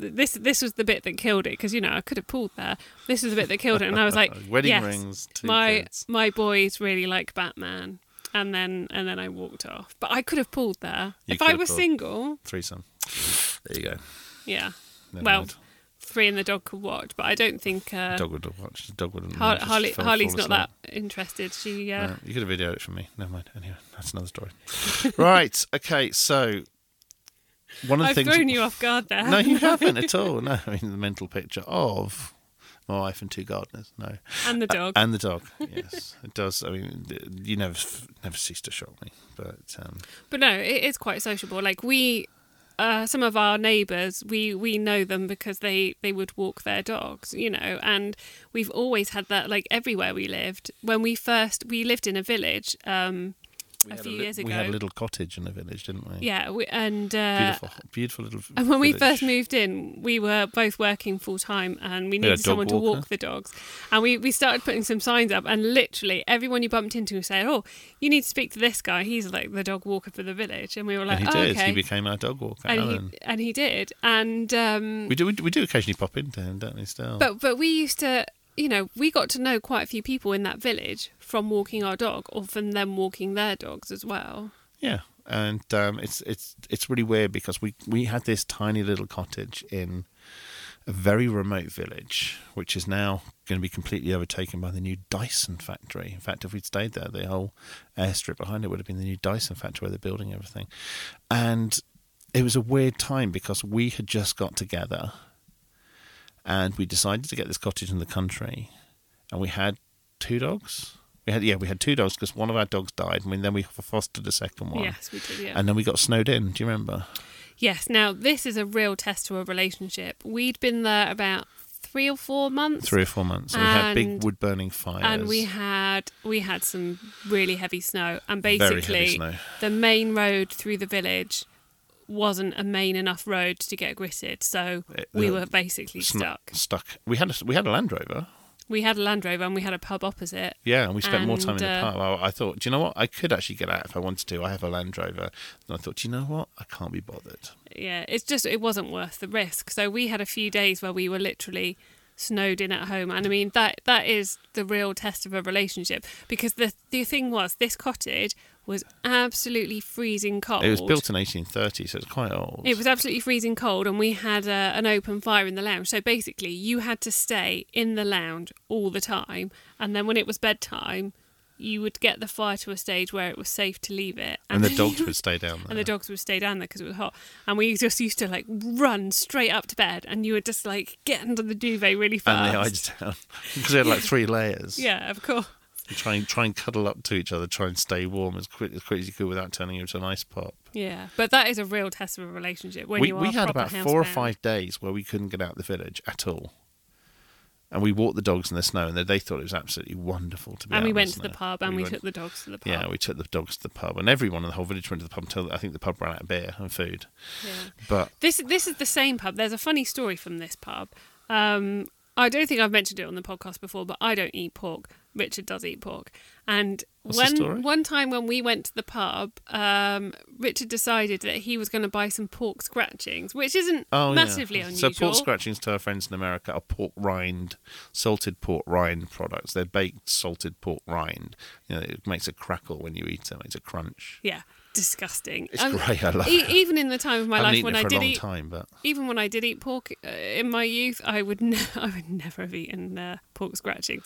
This 0.02 0.32
this 0.32 0.62
was 0.62 0.74
the 0.74 0.86
bit 0.86 1.04
that 1.04 1.18
killed 1.18 1.46
it 1.46 1.52
because 1.52 1.74
you 1.74 1.82
know 1.82 1.92
I 1.92 2.00
could 2.02 2.18
have 2.18 2.28
pulled 2.28 2.52
there. 2.56 2.78
This 3.08 3.22
was 3.22 3.34
the 3.34 3.36
bit 3.42 3.50
that 3.50 3.58
killed 3.58 3.82
it, 3.82 3.90
and 3.90 4.00
I 4.00 4.06
was 4.06 4.16
like, 4.16 4.34
Wedding 4.50 4.70
yes, 4.70 4.84
rings, 4.84 5.28
my 5.44 5.80
kids. 5.82 6.06
my 6.08 6.30
boys 6.30 6.80
really 6.80 7.06
like 7.06 7.34
Batman, 7.34 8.00
and 8.34 8.56
then 8.56 8.88
and 8.92 9.08
then 9.08 9.20
I 9.20 9.28
walked 9.28 9.66
off. 9.66 9.96
But 10.00 10.12
I 10.12 10.22
could 10.22 10.38
have 10.38 10.52
pulled 10.52 10.78
there 10.80 11.16
You 11.26 11.34
if 11.36 11.42
I 11.42 11.54
was 11.56 11.70
single. 11.70 12.38
Threesome. 12.46 12.86
There 13.66 13.78
you 13.78 13.84
go. 13.90 13.98
Yeah, 14.46 14.72
Never 15.12 15.26
well, 15.26 15.40
mind. 15.42 15.56
three 16.00 16.28
and 16.30 16.38
the 16.38 16.44
dog 16.46 16.64
could 16.64 16.82
watch, 16.82 17.12
but 17.18 17.26
I 17.26 17.36
don't 17.36 17.62
think 17.62 17.94
uh, 17.94 18.16
dog 18.16 18.32
would 18.32 18.46
have 18.46 18.58
watched. 18.58 18.88
The 18.88 18.94
dog 18.94 19.14
would 19.16 19.24
have. 19.24 19.36
Har- 19.36 19.60
Harley, 19.60 19.92
fell- 19.92 20.06
Harley's 20.06 20.34
fall 20.34 20.48
not 20.48 20.70
asleep. 20.70 20.70
that 20.84 20.96
interested. 20.98 21.54
She, 21.54 21.92
uh, 21.92 22.08
No, 22.08 22.16
you 22.24 22.34
could 22.34 22.48
have 22.48 22.58
videoed 22.58 22.74
it 22.76 22.82
from 22.82 22.96
me. 22.96 23.10
Never 23.18 23.34
mind. 23.34 23.50
Anyway, 23.56 23.76
that's 23.94 24.12
another 24.14 24.28
story. 24.28 24.52
right. 25.18 25.66
Okay. 25.76 26.12
So 26.12 26.62
one 27.88 28.00
of 28.00 28.06
the 28.06 28.10
I've 28.10 28.16
things. 28.16 28.28
thrown 28.34 28.50
you 28.50 28.62
off 28.62 28.80
guard 28.80 29.10
there. 29.10 29.24
No, 29.30 29.38
you 29.40 29.58
haven't 29.58 29.98
at 29.98 30.16
all. 30.16 30.42
No, 30.50 30.60
I 30.66 30.72
mean 30.72 30.92
the 30.92 30.98
mental 30.98 31.28
picture 31.28 31.64
of 31.68 32.34
my 32.88 33.00
wife 33.00 33.22
and 33.22 33.30
two 33.30 33.44
gardeners. 33.44 33.92
No, 33.98 34.18
and 34.48 34.62
the 34.62 34.68
dog. 34.68 34.94
and 34.96 35.14
the 35.14 35.18
dog. 35.20 35.44
Yes, 35.60 36.16
it 36.24 36.34
does. 36.34 36.64
I 36.64 36.70
mean, 36.72 37.06
you 37.44 37.56
never 37.56 37.78
never 38.24 38.38
cease 38.38 38.62
to 38.62 38.72
shock 38.72 39.00
me. 39.04 39.12
But 39.36 39.76
um, 39.80 39.98
but 40.30 40.40
no, 40.40 40.52
it 40.52 40.84
is 40.84 40.98
quite 40.98 41.22
sociable. 41.22 41.62
Like 41.62 41.84
we, 41.84 42.26
uh, 42.80 43.06
some 43.06 43.22
of 43.24 43.38
our 43.38 43.58
neighbours, 43.58 44.24
we 44.26 44.56
we 44.56 44.78
know 44.78 45.04
them 45.06 45.28
because 45.28 45.60
they 45.60 45.94
they 46.02 46.12
would 46.12 46.36
walk 46.38 46.64
their 46.64 46.82
dogs, 46.82 47.34
you 47.34 47.50
know, 47.52 47.80
and 47.84 48.16
we've 48.54 48.72
always 48.72 49.10
had 49.10 49.28
that. 49.28 49.50
Like 49.50 49.68
everywhere 49.70 50.14
we 50.16 50.28
lived, 50.28 50.72
when 50.82 51.02
we 51.02 51.14
first 51.16 51.66
we 51.68 51.84
lived 51.84 52.08
in 52.08 52.16
a 52.18 52.24
village. 52.24 52.76
Um, 52.86 53.36
we 53.86 53.92
a 53.94 53.98
few 53.98 54.12
li- 54.12 54.24
years 54.24 54.38
ago. 54.38 54.48
we 54.48 54.54
had 54.54 54.66
a 54.68 54.70
little 54.72 54.90
cottage 54.90 55.38
in 55.38 55.44
the 55.46 55.52
village, 55.52 55.84
didn't 55.86 56.08
we? 56.10 56.18
yeah, 56.26 56.50
we, 56.50 56.66
and 56.68 57.14
uh, 57.16 57.38
Beautiful, 57.40 57.70
beautiful 57.92 58.26
little. 58.26 58.42
And 58.58 58.70
when 58.70 58.80
we 58.80 58.94
first 58.94 59.22
moved 59.24 59.54
in, 59.54 60.02
we 60.02 60.20
were 60.20 60.48
both 60.54 60.78
working 60.80 61.18
full 61.20 61.40
time 61.40 61.78
and 61.82 62.10
we 62.10 62.18
a 62.18 62.22
needed 62.22 62.40
someone 62.42 62.68
dog 62.68 62.82
to 62.82 62.86
walk 62.86 63.08
the 63.08 63.18
dogs. 63.18 63.54
And 63.92 64.02
we, 64.04 64.18
we 64.18 64.32
started 64.32 64.64
putting 64.64 64.84
some 64.84 65.00
signs 65.00 65.32
up, 65.32 65.46
and 65.48 65.74
literally 65.74 66.24
everyone 66.28 66.64
you 66.64 66.70
bumped 66.70 66.96
into 66.96 67.22
said, 67.22 67.46
Oh, 67.46 67.64
you 68.00 68.10
need 68.10 68.22
to 68.24 68.28
speak 68.28 68.52
to 68.54 68.60
this 68.60 68.82
guy. 68.82 69.04
He's 69.04 69.32
like 69.32 69.52
the 69.54 69.64
dog 69.64 69.86
walker 69.86 70.12
for 70.12 70.24
the 70.24 70.34
village. 70.34 70.76
And 70.78 70.86
we 70.88 70.98
were 70.98 71.06
like, 71.06 71.20
and 71.22 71.30
he 71.30 71.40
Oh, 71.40 71.44
did. 71.46 71.56
okay. 71.58 71.68
He 71.68 71.72
became 71.74 72.08
our 72.08 72.18
dog 72.18 72.42
walker. 72.42 72.68
and, 72.68 72.80
Alan. 72.82 73.10
he, 73.12 73.18
and 73.22 73.40
he 73.42 73.54
did. 73.54 73.94
And, 74.04 74.54
um. 74.54 75.08
We 75.08 75.16
do, 75.16 75.26
we 75.28 75.50
do 75.52 75.64
occasionally 75.64 75.96
pop 75.96 76.18
into 76.18 76.42
him, 76.42 76.60
don't 76.60 76.76
we? 76.76 76.86
Still. 76.86 77.18
but, 77.18 77.40
but 77.40 77.58
we 77.58 77.68
used 77.68 78.00
to, 78.00 78.26
you 78.60 78.68
know, 78.68 78.90
we 78.96 79.10
got 79.10 79.30
to 79.30 79.42
know 79.42 79.60
quite 79.60 79.84
a 79.84 79.88
few 79.88 80.04
people 80.04 80.34
in 80.34 80.44
that 80.44 80.60
village 80.60 81.12
from 81.18 81.50
walking 81.50 81.84
our 81.84 81.96
dog 81.96 82.26
or 82.30 82.44
from 82.44 82.74
them 82.74 82.98
walking 82.98 83.34
their 83.34 83.56
dogs 83.56 83.90
as 83.90 84.04
well. 84.04 84.52
Yeah, 84.80 85.00
and 85.26 85.62
um, 85.74 86.00
it's 86.00 86.22
it's 86.22 86.56
it's 86.70 86.90
really 86.90 87.04
weird 87.04 87.32
because 87.32 87.62
we 87.62 87.76
we 87.88 88.06
had 88.06 88.26
this 88.26 88.44
tiny 88.44 88.84
little 88.84 89.08
cottage 89.08 89.64
in 89.72 90.06
a 90.86 90.92
very 90.92 91.28
remote 91.28 91.72
village, 91.72 92.38
which 92.54 92.76
is 92.76 92.88
now 92.88 93.22
going 93.48 93.60
to 93.60 93.62
be 93.62 93.70
completely 93.70 94.14
overtaken 94.14 94.60
by 94.60 94.72
the 94.72 94.82
new 94.82 94.98
Dyson 95.10 95.58
factory. 95.58 96.12
In 96.14 96.20
fact, 96.20 96.44
if 96.44 96.52
we'd 96.52 96.66
stayed 96.66 96.94
there, 96.94 97.10
the 97.12 97.28
whole 97.28 97.54
airstrip 97.98 98.38
behind 98.38 98.66
it 98.66 98.68
would 98.68 98.80
have 98.80 98.88
been 98.88 98.98
the 98.98 99.04
new 99.04 99.18
Dyson 99.18 99.56
factory 99.56 99.86
where 99.86 99.92
they're 99.92 100.00
building 100.00 100.34
everything. 100.34 100.68
And 101.32 101.80
it 102.34 102.44
was 102.44 102.56
a 102.56 102.62
weird 102.62 102.98
time 102.98 103.32
because 103.32 103.64
we 103.64 103.90
had 103.90 104.08
just 104.08 104.36
got 104.36 104.56
together 104.56 105.14
and 106.46 106.76
we 106.76 106.86
decided 106.86 107.26
to 107.30 107.36
get 107.36 107.48
this 107.48 107.58
cottage 107.58 107.92
in 107.92 108.00
the 108.00 108.06
country 108.06 108.70
and 109.32 109.40
we 109.40 109.48
had 109.48 109.78
two 110.20 110.40
dogs. 110.40 110.98
We 111.26 111.34
had 111.34 111.44
yeah, 111.44 111.56
we 111.56 111.68
had 111.68 111.80
two 111.80 111.96
dogs 111.96 112.16
because 112.16 112.36
one 112.36 112.50
of 112.50 112.56
our 112.56 112.66
dogs 112.66 112.92
died, 112.94 113.26
and 113.26 113.44
then 113.44 113.54
we 113.54 113.64
fostered 113.64 114.26
a 114.26 114.32
second 114.32 114.72
one. 114.72 114.84
Yes, 114.84 115.12
we 115.12 115.20
did, 115.20 115.40
yeah. 115.40 115.54
And 115.56 115.68
then 115.68 115.76
we 115.76 115.84
got 115.84 116.00
snowed 116.00 116.30
in. 116.30 116.52
Do 116.52 116.64
you 116.64 116.70
remember? 116.70 117.06
Yes, 117.58 117.90
now 117.90 118.14
this 118.14 118.46
is 118.46 118.58
a 118.58 118.66
real 118.66 118.96
test 118.96 119.28
to 119.28 119.38
a 119.38 119.44
relationship. 119.44 120.24
We'd 120.24 120.60
been 120.60 120.84
there 120.84 121.12
about 121.12 121.46
three 121.82 122.10
or 122.10 122.18
four 122.18 122.50
months. 122.50 122.88
Three 122.90 123.04
or 123.04 123.06
four 123.06 123.26
months. 123.26 123.54
And 123.54 123.62
we 123.62 123.68
had 123.68 123.96
big 123.96 124.24
wood 124.24 124.40
burning 124.40 124.70
fires. 124.70 125.04
and 125.04 125.28
we 125.28 125.44
had 125.44 126.12
we 126.24 126.40
had 126.40 126.64
some 126.64 127.00
really 127.28 127.56
heavy 127.56 127.82
snow 127.82 128.20
and 128.28 128.42
basically 128.42 129.16
snow. 129.16 129.34
the 129.60 129.70
main 129.70 130.16
road 130.16 130.50
through 130.50 130.78
the 130.78 130.86
village 130.86 131.46
wasn't 132.10 132.54
a 132.58 132.64
main 132.64 132.96
enough 132.96 133.26
road 133.28 133.60
to 133.60 133.76
get 133.76 133.96
gritted 133.96 134.42
so 134.44 134.84
we 135.14 135.30
were 135.32 135.46
basically 135.46 136.02
sn- 136.02 136.20
stuck 136.20 136.42
Stuck. 136.54 136.88
We 137.06 137.18
had 137.18 137.30
a, 137.30 137.46
we 137.46 137.56
had 137.56 137.68
a 137.68 137.72
Land 137.72 137.92
Rover. 137.92 138.28
we 138.68 138.82
had 138.82 138.98
a 138.98 139.02
land 139.02 139.26
rover 139.26 139.44
and 139.44 139.56
we 139.56 139.62
had 139.62 139.74
a 139.74 139.80
pub 139.80 140.04
opposite 140.04 140.56
Yeah, 140.64 140.86
and 140.86 140.96
we 140.96 141.02
spent 141.02 141.26
more 141.26 141.38
time 141.38 141.56
in 141.58 141.64
the 141.64 141.68
uh, 141.70 141.92
pub. 141.92 142.02
I, 142.02 142.26
I 142.28 142.32
thought, 142.32 142.60
do 142.60 142.68
you 142.70 142.72
know 142.72 142.80
what? 142.80 142.94
I 142.96 143.08
could 143.08 143.32
actually 143.34 143.56
get 143.56 143.70
out 143.70 143.86
if 143.86 143.96
I 143.96 144.00
wanted 144.00 144.28
to. 144.28 144.44
I 144.44 144.50
have 144.52 144.64
a 144.64 144.70
Land 144.70 144.98
Rover. 144.98 145.30
And 145.68 145.72
I 145.72 145.78
thought, 145.78 145.96
do 145.98 146.08
you 146.08 146.12
know 146.12 146.24
what? 146.24 146.50
I 146.60 146.66
can't 146.66 146.92
be 146.92 147.00
bothered. 147.00 147.50
yeah 147.76 148.06
it's 148.08 148.24
just 148.24 148.46
it 148.46 148.62
wasn't 148.62 148.92
worth 148.92 149.20
the 149.20 149.28
risk 149.28 149.70
so 149.70 149.90
we 149.90 150.08
had 150.08 150.22
a 150.22 150.26
few 150.26 150.50
days 150.52 150.82
where 150.82 150.94
we 150.94 151.08
were 151.10 151.20
literally 151.20 151.78
snowed 152.16 152.60
in 152.60 152.70
at 152.72 152.90
home 152.90 153.10
and 153.12 153.26
i 153.26 153.30
mean 153.30 153.50
that 153.54 153.80
that 153.86 154.06
is 154.06 154.38
the 154.54 154.66
real 154.66 154.94
test 154.94 155.26
of 155.26 155.34
a 155.34 155.42
relationship 155.42 156.04
because 156.28 156.56
the 156.56 156.74
the 156.92 157.06
thing 157.06 157.32
was 157.32 157.56
this 157.56 157.78
cottage 157.78 158.36
was 158.70 158.84
absolutely 159.04 159.80
freezing 159.80 160.40
cold. 160.42 160.64
It 160.64 160.70
was 160.70 160.80
built 160.80 161.10
in 161.10 161.16
1830, 161.16 161.88
so 161.88 161.98
it's 161.98 162.08
quite 162.08 162.32
old. 162.32 162.62
It 162.64 162.78
was 162.78 162.86
absolutely 162.86 163.20
freezing 163.20 163.56
cold, 163.56 163.88
and 163.88 163.98
we 163.98 164.14
had 164.14 164.46
a, 164.46 164.52
an 164.52 164.86
open 164.86 165.20
fire 165.20 165.48
in 165.48 165.56
the 165.56 165.64
lounge. 165.64 165.90
So 165.90 166.00
basically, 166.00 166.52
you 166.52 166.80
had 166.80 167.02
to 167.02 167.12
stay 167.12 167.66
in 167.74 167.96
the 167.96 168.06
lounge 168.06 168.54
all 168.70 168.92
the 168.92 169.02
time, 169.02 169.50
and 169.80 169.96
then 169.96 170.06
when 170.06 170.18
it 170.18 170.28
was 170.28 170.38
bedtime, 170.38 171.14
you 171.58 171.82
would 171.82 172.00
get 172.00 172.20
the 172.20 172.28
fire 172.28 172.56
to 172.58 172.70
a 172.72 172.78
stage 172.78 173.12
where 173.12 173.30
it 173.30 173.38
was 173.38 173.50
safe 173.50 173.82
to 173.82 173.94
leave 173.94 174.20
it, 174.20 174.40
and 174.52 174.64
the 174.64 174.70
dogs 174.78 175.02
would 175.02 175.16
stay 175.16 175.40
down 175.40 175.58
there. 175.58 175.66
and 175.70 175.78
the 175.80 175.84
dogs 175.84 176.08
would 176.08 176.20
stay 176.20 176.38
down 176.38 176.60
there 176.60 176.68
because 176.68 176.82
it 176.82 176.86
was 176.88 176.96
hot. 176.96 177.16
And 177.48 177.58
we 177.58 177.76
just 177.76 178.00
used 178.00 178.20
to 178.20 178.28
like 178.28 178.46
run 178.48 179.10
straight 179.10 179.52
up 179.52 179.66
to 179.68 179.76
bed, 179.76 180.06
and 180.08 180.28
you 180.28 180.34
would 180.34 180.46
just 180.46 180.64
like 180.64 181.00
get 181.06 181.22
under 181.24 181.42
the 181.42 181.56
duvet 181.56 181.98
really 181.98 182.20
fast. 182.20 182.38
and 182.38 182.54
they 182.54 182.70
hide 182.70 183.00
down 183.00 183.16
because 183.56 183.72
they 183.72 183.80
had 183.80 183.88
like 183.88 184.02
three 184.02 184.28
layers. 184.28 184.78
Yeah, 184.78 185.10
of 185.10 185.24
course. 185.24 185.48
Try 185.96 186.16
and 186.16 186.28
try 186.28 186.46
and 186.46 186.56
cuddle 186.56 186.88
up 186.88 187.02
to 187.04 187.16
each 187.16 187.32
other, 187.32 187.48
try 187.48 187.68
and 187.68 187.78
stay 187.78 188.06
warm 188.06 188.36
as 188.38 188.46
quick 188.48 188.74
as 188.74 188.84
quick 188.84 189.00
as 189.00 189.08
you 189.08 189.14
could 189.14 189.26
without 189.28 189.52
turning 189.52 189.78
into 189.78 189.98
an 189.98 190.04
ice 190.04 190.24
pop. 190.24 190.54
Yeah, 190.74 191.08
but 191.18 191.32
that 191.32 191.48
is 191.48 191.58
a 191.58 191.66
real 191.66 191.90
test 191.90 192.18
of 192.18 192.26
a 192.26 192.28
relationship 192.28 192.88
when 192.88 193.02
we 193.02 193.08
you 193.10 193.18
are 193.18 193.22
we 193.22 193.32
had 193.32 193.50
about 193.50 193.72
four 193.72 194.00
or 194.00 194.04
five 194.04 194.42
days 194.42 194.82
where 194.82 194.92
we 194.92 195.04
couldn't 195.04 195.30
get 195.30 195.42
out 195.42 195.52
of 195.52 195.58
the 195.58 195.64
village 195.64 196.00
at 196.06 196.28
all, 196.28 196.54
and 197.72 197.82
we 197.82 197.92
walked 197.92 198.16
the 198.16 198.22
dogs 198.22 198.52
in 198.52 198.56
the 198.56 198.64
snow, 198.64 198.88
and 198.88 198.98
they, 198.98 199.04
they 199.04 199.20
thought 199.20 199.40
it 199.40 199.44
was 199.44 199.54
absolutely 199.54 199.96
wonderful 199.96 200.56
to 200.58 200.68
be. 200.68 200.76
And 200.76 200.84
out 200.84 200.88
we 200.88 200.94
went 200.94 201.12
to 201.14 201.20
the 201.20 201.30
pub, 201.30 201.62
and 201.64 201.76
we, 201.76 201.82
went- 201.84 201.94
took 201.96 202.04
the 202.04 202.12
dogs 202.12 202.44
to 202.44 202.52
the 202.52 202.58
pub. 202.60 202.72
Yeah, 202.72 202.88
we 202.88 202.98
took 202.98 203.18
the 203.18 203.24
dogs 203.26 203.58
to 203.58 203.64
the 203.64 203.70
pub, 203.70 203.98
and 203.98 204.08
everyone 204.10 204.44
in 204.44 204.50
the 204.50 204.56
whole 204.56 204.66
village 204.66 204.90
went 204.92 205.02
to 205.02 205.08
the 205.08 205.14
pub 205.14 205.24
until 205.24 205.52
I 205.52 205.58
think 205.58 205.74
the 205.74 205.80
pub 205.80 206.00
ran 206.02 206.14
out 206.14 206.22
of 206.22 206.28
beer 206.28 206.54
and 206.58 206.72
food. 206.72 207.06
Yeah. 207.44 207.52
But 207.88 208.12
This 208.20 208.42
this 208.46 208.68
is 208.68 208.76
the 208.78 208.86
same 208.86 209.18
pub. 209.18 209.36
There's 209.36 209.54
a 209.54 209.58
funny 209.58 209.84
story 209.84 210.16
from 210.16 210.38
this 210.38 210.56
pub. 210.56 210.90
Um, 211.30 211.88
I 212.18 212.28
don't 212.30 212.48
think 212.48 212.60
I've 212.60 212.72
mentioned 212.72 213.00
it 213.00 213.04
on 213.08 213.16
the 213.16 213.22
podcast 213.22 213.60
before, 213.62 213.86
but 213.86 213.98
I 214.02 214.14
don't 214.14 214.32
eat 214.34 214.54
pork. 214.54 214.90
Richard 215.20 215.46
does 215.46 215.64
eat 215.66 215.82
pork, 215.82 216.10
and 216.48 216.84
when 217.04 217.62
one 217.64 217.84
time 217.84 218.10
when 218.10 218.28
we 218.28 218.42
went 218.42 218.66
to 218.66 218.76
the 218.76 218.84
pub, 218.84 219.32
um, 219.48 220.14
Richard 220.38 220.68
decided 220.70 221.22
that 221.22 221.38
he 221.38 221.58
was 221.58 221.70
going 221.70 221.82
to 221.82 221.88
buy 221.88 222.10
some 222.10 222.28
pork 222.28 222.62
scratchings, 222.62 223.34
which 223.36 223.56
isn't 223.56 223.88
oh 223.92 224.14
massively 224.14 224.60
yeah. 224.60 224.66
unusual. 224.68 224.92
So 224.94 225.06
pork 225.06 225.16
scratchings 225.16 225.60
to 225.60 225.72
our 225.74 225.80
friends 225.80 226.08
in 226.08 226.14
America 226.14 226.54
are 226.54 226.62
pork 226.62 226.92
rind, 226.96 227.58
salted 227.92 228.42
pork 228.42 228.64
rind 228.66 229.10
products. 229.12 229.54
They're 229.54 229.66
baked 229.66 230.10
salted 230.10 230.60
pork 230.62 230.82
rind. 230.88 231.36
You 231.68 231.76
know, 231.78 231.82
it 231.82 232.06
makes 232.08 232.28
a 232.28 232.34
crackle 232.34 232.80
when 232.80 232.96
you 232.96 233.06
eat 233.06 233.26
them. 233.26 233.42
It's 233.46 233.56
a 233.56 233.62
crunch. 233.62 234.20
yeah, 234.24 234.42
disgusting. 234.74 235.48
It's 235.52 235.64
Um, 235.64 235.78
great. 235.78 236.04
I 236.04 236.10
love 236.12 236.28
e- 236.28 236.42
it. 236.42 236.50
even 236.50 236.78
in 236.78 236.90
the 236.90 236.98
time 236.98 237.22
of 237.22 237.28
my 237.28 237.42
life 237.42 237.64
when 237.64 237.76
I 237.76 237.84
did 237.84 238.04
eat 238.04 238.18
time, 238.18 238.50
but 238.50 238.68
even 238.84 239.08
when 239.08 239.18
I 239.18 239.28
did 239.28 239.44
eat 239.44 239.60
pork 239.62 239.94
uh, 240.06 240.10
in 240.10 240.50
my 240.52 240.64
youth, 240.64 241.02
I 241.04 241.22
would 241.22 241.42
ne- 241.52 241.58
I 241.76 241.88
would 241.96 242.10
never 242.10 242.44
have 242.44 242.54
eaten 242.54 242.98
uh, 243.00 243.18
pork 243.34 243.56
scratchings. 243.58 244.04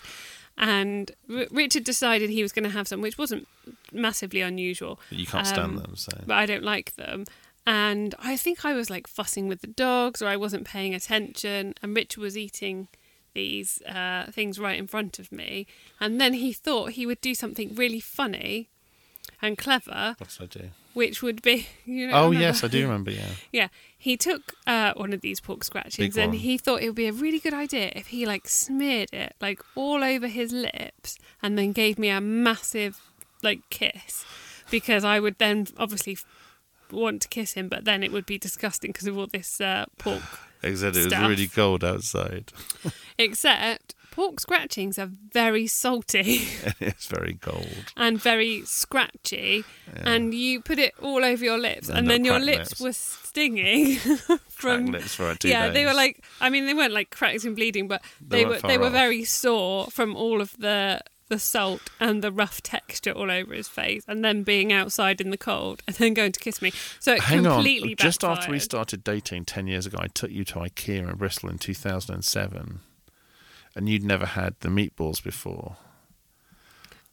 And 0.58 1.12
R- 1.30 1.48
Richard 1.52 1.84
decided 1.84 2.30
he 2.30 2.42
was 2.44 2.52
going 2.52 2.64
to 2.64 2.70
have 2.70 2.88
some, 2.88 3.02
which 3.02 3.18
wasn't 3.18 3.48
massively 3.92 4.42
unusual. 4.42 5.00
you 5.10 5.26
can't 5.26 5.48
stand 5.48 5.72
Um, 5.72 5.76
them. 5.78 5.96
So 5.96 6.12
But 6.26 6.36
I 6.36 6.46
don't 6.46 6.64
like 6.64 6.96
them. 6.96 7.26
And 7.66 8.14
I 8.20 8.36
think 8.38 8.66
I 8.66 8.74
was 8.74 8.90
like 8.90 9.08
fussing 9.08 9.48
with 9.48 9.62
the 9.62 9.68
dogs, 9.68 10.22
or 10.22 10.28
I 10.28 10.36
wasn't 10.38 10.66
paying 10.66 10.94
attention. 10.94 11.74
And 11.82 11.96
Richard 11.96 12.20
was 12.22 12.38
eating 12.38 12.88
these 13.34 13.82
uh, 13.84 14.28
things 14.32 14.60
right 14.60 14.78
in 14.78 14.86
front 14.88 15.18
of 15.18 15.32
me. 15.32 15.66
And 16.00 16.20
then 16.22 16.34
he 16.34 16.54
thought 16.54 16.92
he 16.92 17.06
would 17.06 17.22
do 17.22 17.34
something 17.34 17.74
really 17.74 18.00
funny 18.00 18.70
and 19.42 19.58
clever, 19.58 20.16
what 20.20 20.30
did 20.30 20.42
I 20.42 20.46
do? 20.64 20.70
Which 20.94 21.22
would 21.22 21.42
be 21.42 21.68
you 21.86 22.08
know. 22.08 22.14
Oh 22.14 22.24
remember? 22.26 22.48
yes, 22.48 22.64
I 22.64 22.68
do 22.68 22.82
remember. 22.84 23.12
Yeah. 23.12 23.30
Yeah, 23.52 23.68
he 23.98 24.18
took 24.18 24.54
uh, 24.68 24.94
one 24.96 25.14
of 25.14 25.22
these 25.22 25.40
pork 25.40 25.64
scratchings 25.64 26.18
and 26.18 26.36
he 26.36 26.58
thought 26.58 26.82
it 26.82 26.88
would 26.88 26.96
be 26.96 27.08
a 27.08 27.14
really 27.14 27.40
good 27.40 27.54
idea 27.54 27.92
if 27.96 28.08
he 28.08 28.26
like 28.26 28.48
smeared 28.48 29.14
it 29.14 29.36
like 29.42 29.62
all 29.76 30.04
over 30.04 30.28
his 30.28 30.52
lips 30.52 31.18
and 31.42 31.58
then 31.58 31.72
gave 31.72 31.98
me 31.98 32.10
a 32.10 32.22
massive 32.22 33.00
like 33.42 33.62
kiss 33.70 34.26
because 34.70 35.04
I 35.04 35.20
would 35.20 35.38
then 35.38 35.68
obviously 35.78 36.18
want 36.92 37.22
to 37.24 37.28
kiss 37.28 37.54
him, 37.54 37.68
but 37.68 37.86
then 37.86 38.04
it 38.04 38.12
would 38.12 38.26
be 38.26 38.38
disgusting 38.38 38.92
because 38.92 39.08
of 39.08 39.18
all 39.18 39.28
this 39.28 39.60
uh, 39.60 39.86
pork. 39.98 40.22
Except 40.64 40.96
it 40.96 41.06
was 41.06 41.18
really 41.18 41.48
cold 41.48 41.84
outside. 41.84 42.54
Except 43.18 43.96
pork 44.16 44.40
scratchings 44.40 45.00
are 45.00 45.10
very 45.32 45.66
salty 45.66 46.48
it's 46.80 47.08
very 47.08 47.34
cold. 47.42 47.68
and 47.98 48.22
very 48.22 48.62
scratchy, 48.66 49.64
and 49.96 50.34
you 50.34 50.62
put 50.62 50.78
it 50.80 50.94
all 51.02 51.26
over 51.26 51.44
your 51.44 51.58
lips, 51.58 51.90
and 51.90 52.10
then 52.10 52.24
your 52.24 52.40
lips 52.40 52.80
lips. 52.80 52.80
were 52.80 52.94
stinging 52.94 53.96
from 54.50 54.86
lips 54.88 55.16
for 55.16 55.34
two 55.36 55.48
yeah, 55.50 55.70
they 55.70 55.86
were 55.86 55.94
like. 55.94 56.24
I 56.40 56.50
mean, 56.50 56.66
they 56.68 56.74
weren't 56.74 56.94
like 56.94 57.10
cracks 57.10 57.44
and 57.46 57.56
bleeding, 57.56 57.88
but 57.88 58.02
They 58.22 58.44
they, 58.44 58.46
weren't 58.46 58.64
they 58.68 58.78
were 58.78 58.88
off. 58.88 58.92
very 58.94 59.24
sore 59.24 59.88
from 59.88 60.16
all 60.16 60.42
of 60.42 60.56
the 60.58 61.02
the 61.30 61.40
salt 61.40 61.90
and 62.00 62.22
the 62.24 62.32
rough 62.32 62.62
texture 62.62 63.12
all 63.12 63.32
over 63.32 63.54
his 63.56 63.68
face, 63.68 64.04
and 64.08 64.24
then 64.24 64.44
being 64.44 64.72
outside 64.72 65.20
in 65.22 65.32
the 65.32 65.38
cold, 65.38 65.82
and 65.88 65.96
then 65.96 66.14
going 66.14 66.32
to 66.34 66.40
kiss 66.40 66.62
me. 66.62 66.72
So 67.00 67.14
it 67.14 67.22
Hang 67.22 67.48
on. 67.48 67.56
completely 67.56 67.96
Just 67.96 68.24
after 68.24 68.52
we 68.52 68.60
started 68.60 69.04
dating 69.04 69.46
10 69.46 69.66
years 69.68 69.86
ago, 69.88 69.98
I 70.00 70.08
took 70.08 70.30
you 70.32 70.44
to 70.46 70.56
IKEA 70.60 71.10
in 71.10 71.16
Bristol 71.16 71.50
in 71.50 71.58
2007. 71.58 72.58
And 72.58 72.80
you'd 73.82 74.04
never 74.04 74.26
had 74.26 74.56
the 74.62 74.70
meatballs 74.70 75.24
before. 75.24 75.78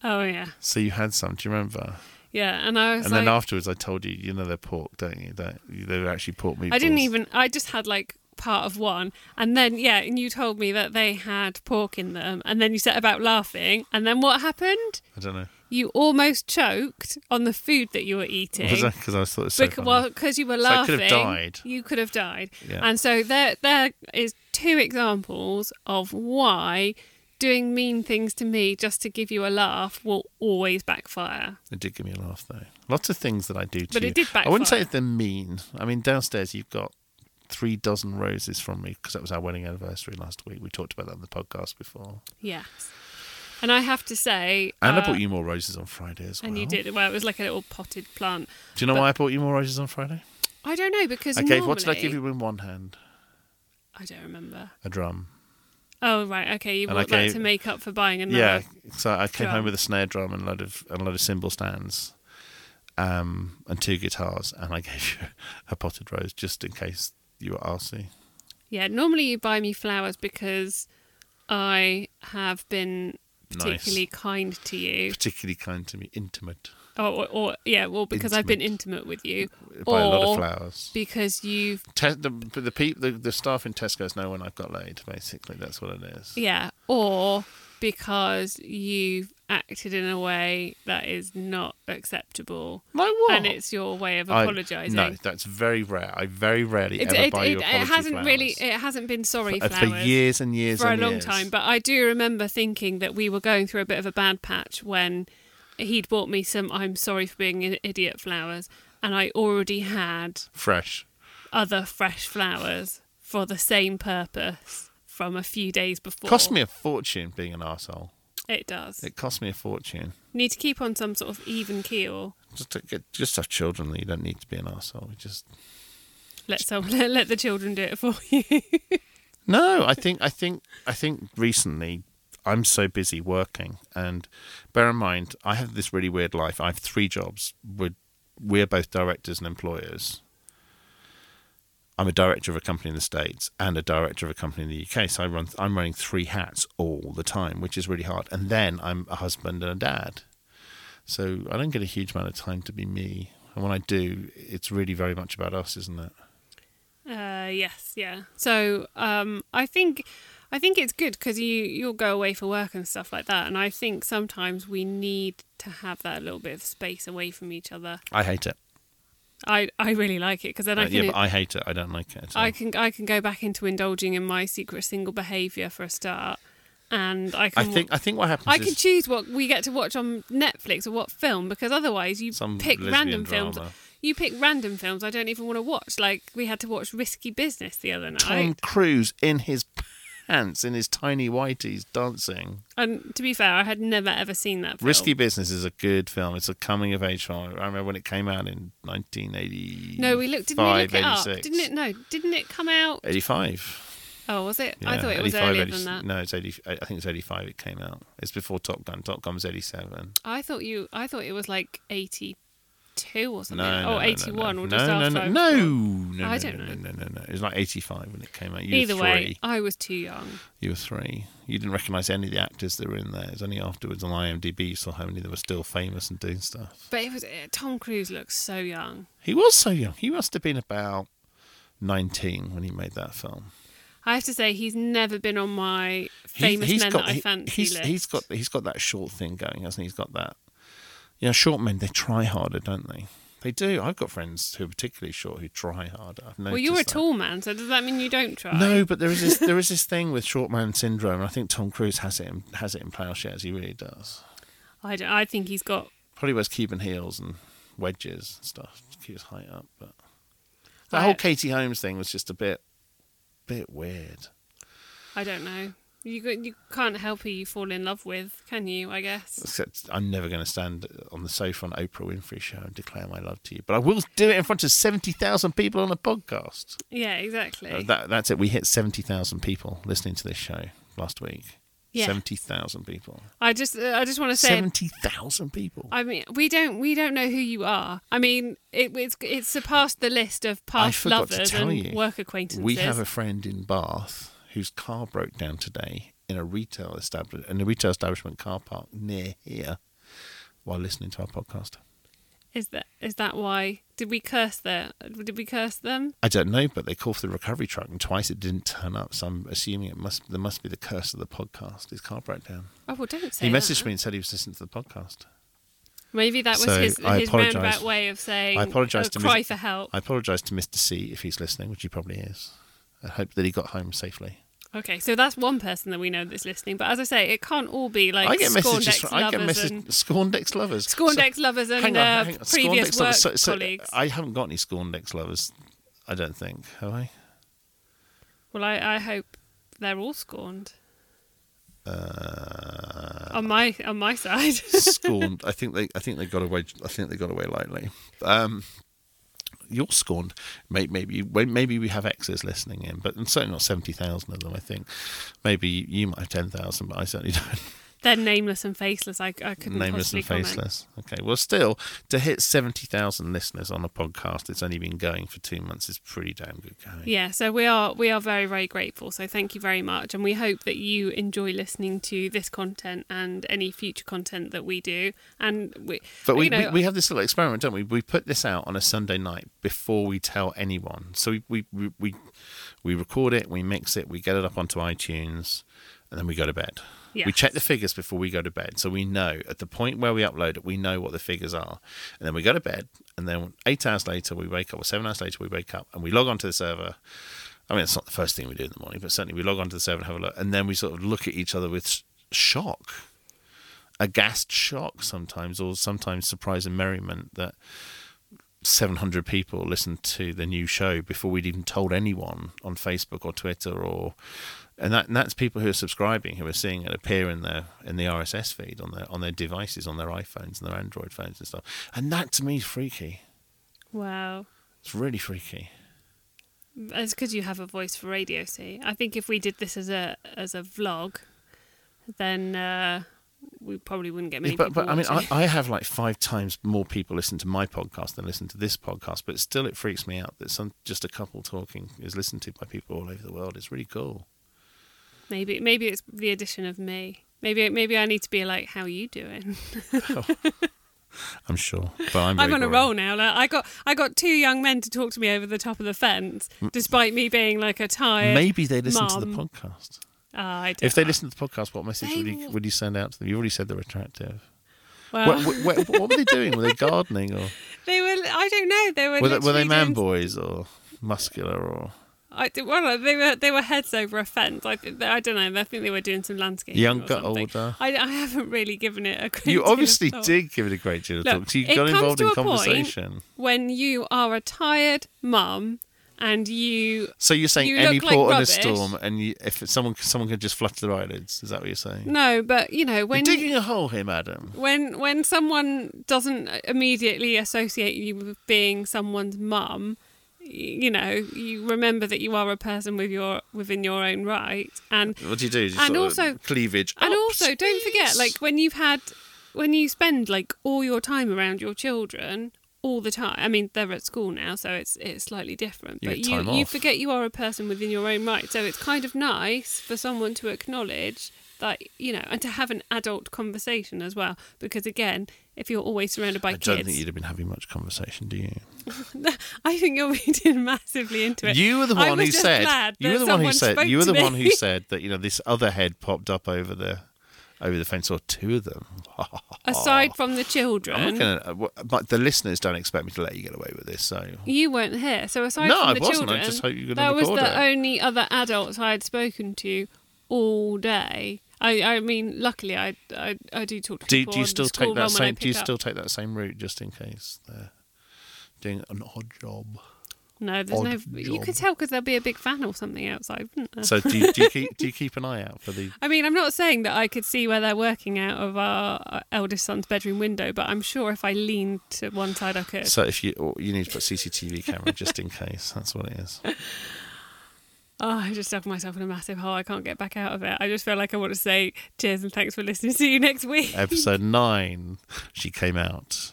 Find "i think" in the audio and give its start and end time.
129.84-130.22, 130.22-130.62, 130.86-131.28, 159.52-160.06, 160.50-160.78, 163.58-164.04, 177.68-177.88, 177.92-178.18, 206.66-206.98, 251.24-251.48, 255.08-255.48, 345.44-345.74, 345.94-346.18, 346.84-347.10, 354.54-354.86, 428.82-429.16, 475.60-475.82, 529.64-529.96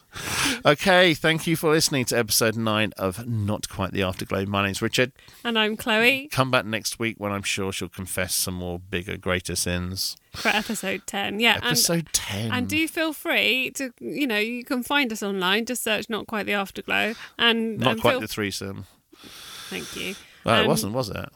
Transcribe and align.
Okay, 0.64 1.12
thank 1.12 1.46
you 1.46 1.56
for 1.56 1.70
listening 1.70 2.06
to 2.06 2.18
episode 2.18 2.56
nine 2.56 2.92
of 2.96 3.26
Not 3.28 3.68
Quite 3.68 3.92
the 3.92 4.02
Afterglow. 4.02 4.46
My 4.46 4.64
name's 4.64 4.80
Richard. 4.80 5.12
And 5.44 5.58
I'm 5.58 5.76
Chloe 5.76 6.28
Come 6.28 6.50
back 6.50 6.64
next 6.64 6.98
week 6.98 7.16
when 7.18 7.32
I'm 7.32 7.42
sure 7.42 7.70
she'll 7.70 7.88
confess 7.88 8.34
some 8.34 8.54
more 8.54 8.78
bigger, 8.78 9.18
greater 9.18 9.54
sins. 9.54 10.16
for 10.32 10.48
episode 10.48 11.02
10. 11.06 11.38
Yeah. 11.38 11.58
Episode 11.62 12.08
ten. 12.14 12.46
and, 12.46 12.54
and 12.54 12.68
do 12.68 12.88
feel 12.88 13.12
free 13.12 13.70
to, 13.72 13.92
you 14.00 14.26
know, 14.26 14.38
you 14.38 14.64
can 14.64 14.82
find 14.82 15.12
us 15.12 15.22
online. 15.22 15.66
Just 15.66 15.84
search 15.84 16.08
Not 16.08 16.26
Quite 16.26 16.46
the 16.46 16.54
Afterglow. 16.54 17.14
And, 17.38 17.78
Not 17.78 17.92
and 17.92 18.00
quite 18.00 18.12
feel- 18.12 18.20
the 18.20 18.28
threesome. 18.28 18.86
Thank 19.68 19.94
you. 19.96 20.14
Well, 20.44 20.60
it 20.60 20.62
um, 20.62 20.66
wasn't, 20.68 20.94
was 20.94 21.10
it? 21.10 21.28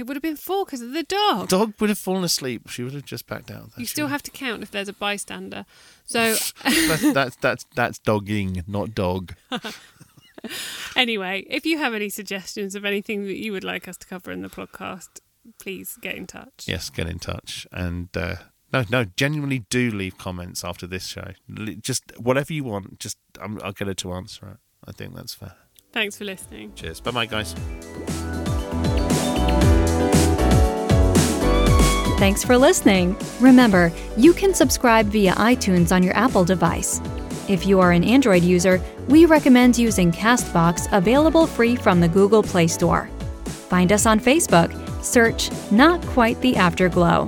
It 0.00 0.06
would 0.06 0.16
have 0.16 0.22
been 0.22 0.36
four 0.36 0.64
because 0.64 0.80
of 0.80 0.92
the 0.94 1.02
dog. 1.02 1.50
Dog 1.50 1.74
would 1.78 1.90
have 1.90 1.98
fallen 1.98 2.24
asleep. 2.24 2.70
She 2.70 2.82
would 2.82 2.94
have 2.94 3.04
just 3.04 3.26
backed 3.26 3.50
out. 3.50 3.68
You 3.76 3.84
still 3.84 4.06
have 4.06 4.22
to 4.22 4.30
count 4.30 4.62
if 4.62 4.70
there's 4.70 4.88
a 4.88 4.94
bystander. 4.94 5.66
So, 6.06 6.36
that's, 6.64 7.12
that's 7.12 7.36
that's 7.36 7.66
that's 7.74 7.98
dogging, 7.98 8.64
not 8.66 8.94
dog. 8.94 9.34
anyway, 10.96 11.44
if 11.50 11.66
you 11.66 11.76
have 11.76 11.92
any 11.92 12.08
suggestions 12.08 12.74
of 12.74 12.86
anything 12.86 13.26
that 13.26 13.36
you 13.36 13.52
would 13.52 13.62
like 13.62 13.88
us 13.88 13.98
to 13.98 14.06
cover 14.06 14.32
in 14.32 14.40
the 14.40 14.48
podcast, 14.48 15.20
please 15.58 15.98
get 16.00 16.14
in 16.14 16.26
touch. 16.26 16.64
Yes, 16.64 16.88
get 16.88 17.06
in 17.06 17.18
touch 17.18 17.66
and 17.70 18.08
uh, 18.16 18.36
no, 18.72 18.86
no, 18.88 19.04
genuinely 19.04 19.66
do 19.68 19.90
leave 19.90 20.16
comments 20.16 20.64
after 20.64 20.86
this 20.86 21.08
show. 21.08 21.32
Just 21.82 22.18
whatever 22.18 22.54
you 22.54 22.64
want. 22.64 23.00
Just 23.00 23.18
I'm, 23.38 23.60
I'll 23.62 23.72
get 23.72 23.86
her 23.86 23.92
to 23.92 24.14
answer 24.14 24.48
it. 24.48 24.56
I 24.88 24.92
think 24.92 25.14
that's 25.14 25.34
fair. 25.34 25.56
Thanks 25.92 26.16
for 26.16 26.24
listening. 26.24 26.72
Cheers. 26.74 27.00
Bye, 27.00 27.10
bye, 27.10 27.26
guys. 27.26 27.54
Thanks 32.20 32.44
for 32.44 32.58
listening. 32.58 33.16
Remember, 33.40 33.90
you 34.14 34.34
can 34.34 34.52
subscribe 34.52 35.06
via 35.06 35.32
iTunes 35.36 35.90
on 35.90 36.02
your 36.02 36.14
Apple 36.14 36.44
device. 36.44 37.00
If 37.48 37.64
you 37.64 37.80
are 37.80 37.92
an 37.92 38.04
Android 38.04 38.42
user, 38.42 38.78
we 39.08 39.24
recommend 39.24 39.78
using 39.78 40.12
Castbox, 40.12 40.86
available 40.92 41.46
free 41.46 41.76
from 41.76 41.98
the 41.98 42.08
Google 42.08 42.42
Play 42.42 42.66
Store. 42.66 43.08
Find 43.70 43.90
us 43.90 44.04
on 44.04 44.20
Facebook. 44.20 44.70
Search 45.02 45.50
Not 45.72 46.02
Quite 46.08 46.38
the 46.42 46.56
Afterglow. 46.56 47.26